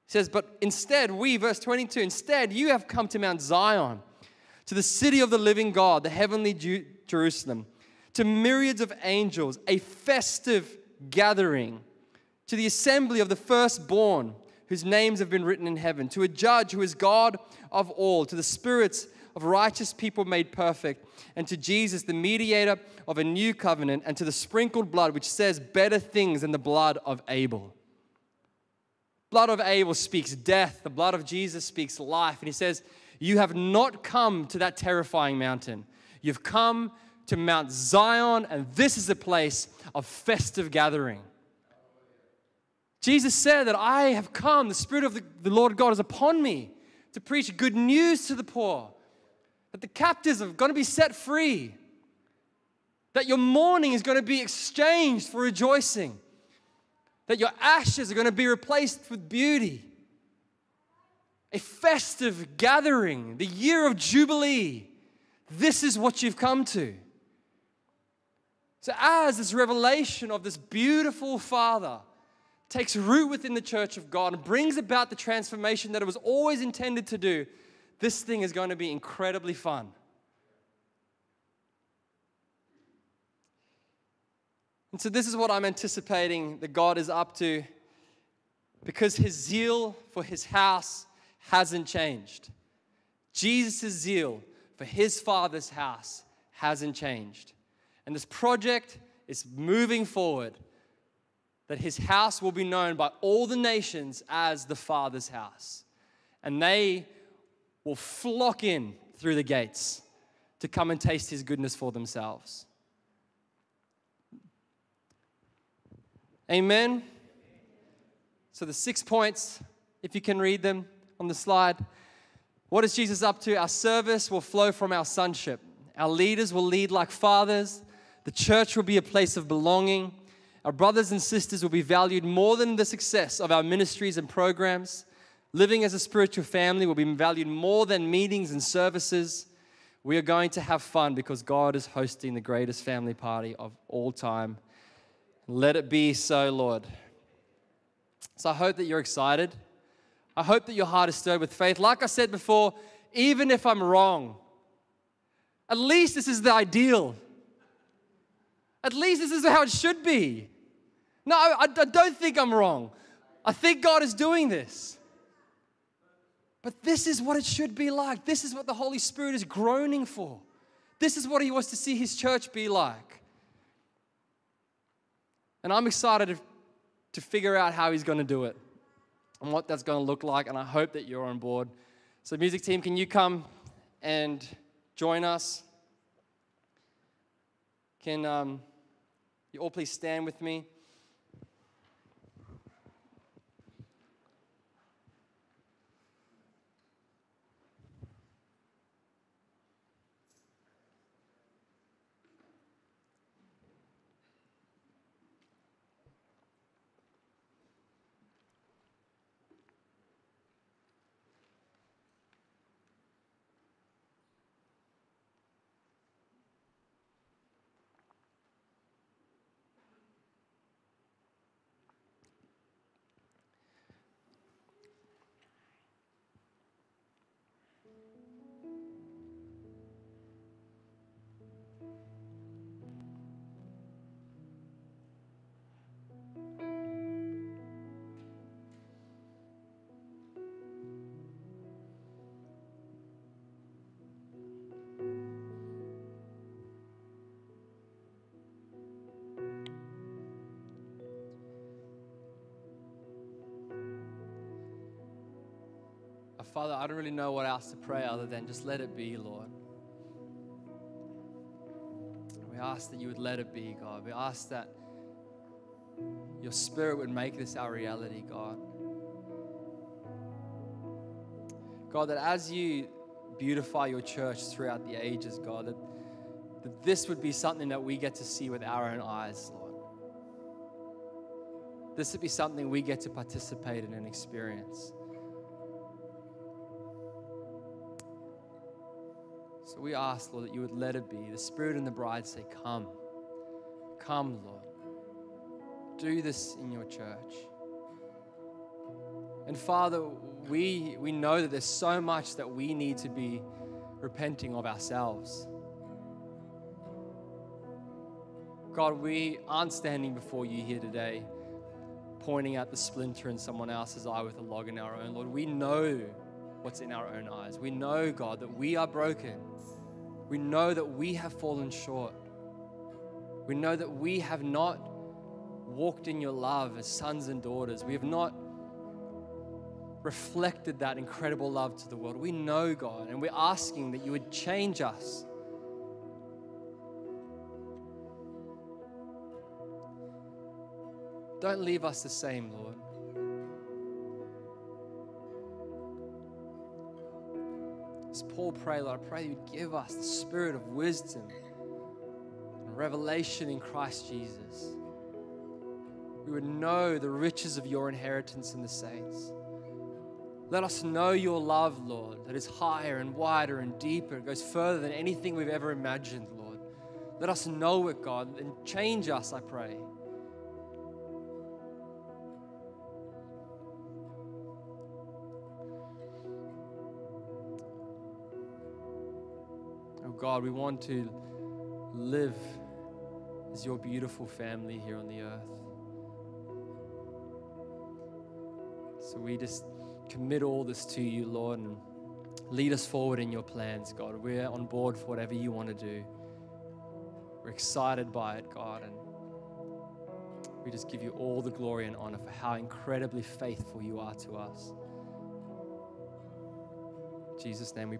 [0.07, 4.01] He says, But instead, we, verse 22, instead, you have come to Mount Zion,
[4.67, 6.55] to the city of the living God, the heavenly
[7.07, 7.67] Jerusalem,
[8.15, 10.77] to myriads of angels, a festive
[11.11, 11.81] gathering,
[12.49, 14.35] to the assembly of the firstborn,
[14.67, 17.37] whose names have been written in heaven, to a judge who is God
[17.71, 19.07] of all, to the spirits
[19.37, 21.05] of righteous people made perfect,
[21.37, 25.29] and to Jesus, the mediator of a new covenant, and to the sprinkled blood, which
[25.29, 27.75] says better things than the blood of Abel.
[29.31, 32.39] Blood of Abel speaks death, the blood of Jesus speaks life.
[32.41, 32.83] And he says,
[33.21, 35.87] You have not come to that terrifying mountain.
[36.21, 36.91] You've come
[37.27, 41.21] to Mount Zion, and this is a place of festive gathering.
[43.01, 46.73] Jesus said that I have come, the Spirit of the, Lord God is upon me
[47.13, 48.91] to preach good news to the poor,
[49.73, 51.75] that the captives are going to be set free,
[53.13, 56.19] that your mourning is going to be exchanged for rejoicing,
[57.27, 59.85] that your ashes are going to be replaced with beauty.
[61.53, 64.87] A festive gathering, the year of Jubilee.
[65.51, 66.95] This is what you've come to.
[68.83, 71.99] So, as this revelation of this beautiful Father
[72.69, 76.17] takes root within the church of God and brings about the transformation that it was
[76.17, 77.47] always intended to do,
[78.01, 79.89] this thing is going to be incredibly fun.
[84.93, 87.63] And so, this is what I'm anticipating that God is up to
[88.85, 91.07] because his zeal for his house
[91.39, 92.51] hasn't changed.
[93.33, 94.43] Jesus' zeal
[94.77, 97.53] for his father's house hasn't changed.
[98.07, 98.99] And this project
[99.29, 100.55] is moving forward
[101.69, 105.85] that his house will be known by all the nations as the Father's house.
[106.43, 107.07] And they
[107.91, 110.01] will flock in through the gates
[110.61, 112.65] to come and taste his goodness for themselves.
[116.49, 117.03] Amen.
[118.53, 119.61] So, the six points,
[120.05, 120.87] if you can read them
[121.19, 121.85] on the slide.
[122.69, 123.57] What is Jesus up to?
[123.57, 125.59] Our service will flow from our sonship.
[125.99, 127.83] Our leaders will lead like fathers.
[128.23, 130.15] The church will be a place of belonging.
[130.65, 134.29] Our brothers and sisters will be valued more than the success of our ministries and
[134.29, 135.07] programs.
[135.53, 139.47] Living as a spiritual family will be valued more than meetings and services.
[140.05, 143.73] We are going to have fun because God is hosting the greatest family party of
[143.89, 144.59] all time.
[145.49, 146.87] Let it be so, Lord.
[148.37, 149.51] So I hope that you're excited.
[150.37, 151.79] I hope that your heart is stirred with faith.
[151.79, 152.73] Like I said before,
[153.13, 154.37] even if I'm wrong,
[155.71, 157.15] At least this is the ideal.
[158.83, 160.49] At least this is how it should be.
[161.25, 162.91] No, I, I don't think I'm wrong.
[163.45, 164.99] I think God is doing this.
[166.63, 168.25] But this is what it should be like.
[168.25, 170.41] This is what the Holy Spirit is groaning for.
[170.99, 173.21] This is what He wants to see His church be like.
[175.63, 176.39] And I'm excited
[177.13, 178.57] to, figure out how He's going to do it
[179.43, 180.49] and what that's going to look like.
[180.49, 181.69] And I hope that you're on board.
[182.23, 183.45] So, music team, can you come
[184.03, 184.47] and
[184.95, 185.63] join us?
[188.03, 188.61] Can um,
[189.53, 190.67] you all please stand with me?
[256.53, 259.17] Father, I don't really know what else to pray other than just let it be,
[259.17, 259.49] Lord.
[262.51, 264.05] We ask that you would let it be, God.
[264.05, 264.69] We ask that
[266.43, 268.59] your spirit would make this our reality, God.
[271.93, 272.89] God, that as you
[273.39, 275.77] beautify your church throughout the ages, God, that,
[276.63, 279.75] that this would be something that we get to see with our own eyes, Lord.
[281.97, 284.93] This would be something we get to participate in and experience.
[289.81, 291.31] So we ask, Lord, that you would let it be.
[291.33, 292.87] The Spirit and the bride say, Come.
[293.99, 294.63] Come, Lord.
[295.97, 297.35] Do this in your church.
[299.47, 300.03] And Father,
[300.51, 303.41] we, we know that there's so much that we need to be
[304.03, 305.47] repenting of ourselves.
[308.75, 311.23] God, we aren't standing before you here today
[312.19, 315.15] pointing out the splinter in someone else's eye with a log in our own.
[315.15, 316.03] Lord, we know
[316.63, 317.59] what's in our own eyes.
[317.59, 319.41] We know, God, that we are broken.
[320.29, 322.15] We know that we have fallen short.
[323.47, 324.79] We know that we have not
[325.67, 327.85] walked in your love as sons and daughters.
[327.85, 328.35] We have not
[330.03, 332.17] reflected that incredible love to the world.
[332.17, 335.25] We know, God, and we're asking that you would change us.
[341.41, 342.77] Don't leave us the same, Lord.
[348.11, 351.29] As Paul prayed, Lord, I pray you would give us the spirit of wisdom
[352.67, 354.75] and revelation in Christ Jesus.
[356.27, 359.33] We would know the riches of your inheritance in the saints.
[360.49, 364.17] Let us know your love, Lord, that is higher and wider and deeper.
[364.17, 366.59] It goes further than anything we've ever imagined, Lord.
[367.21, 369.77] Let us know it, God, and change us, I pray.
[380.11, 381.09] Oh God, we want to
[381.95, 382.35] live
[383.53, 385.47] as your beautiful family here on the earth.
[389.01, 389.65] So we just
[390.09, 391.77] commit all this to you, Lord, and
[392.51, 394.17] lead us forward in your plans, God.
[394.17, 396.05] We're on board for whatever you want to do.
[397.45, 398.93] We're excited by it, God, and
[400.65, 404.17] we just give you all the glory and honor for how incredibly faithful you are
[404.17, 404.73] to us.
[407.31, 407.89] In Jesus' name we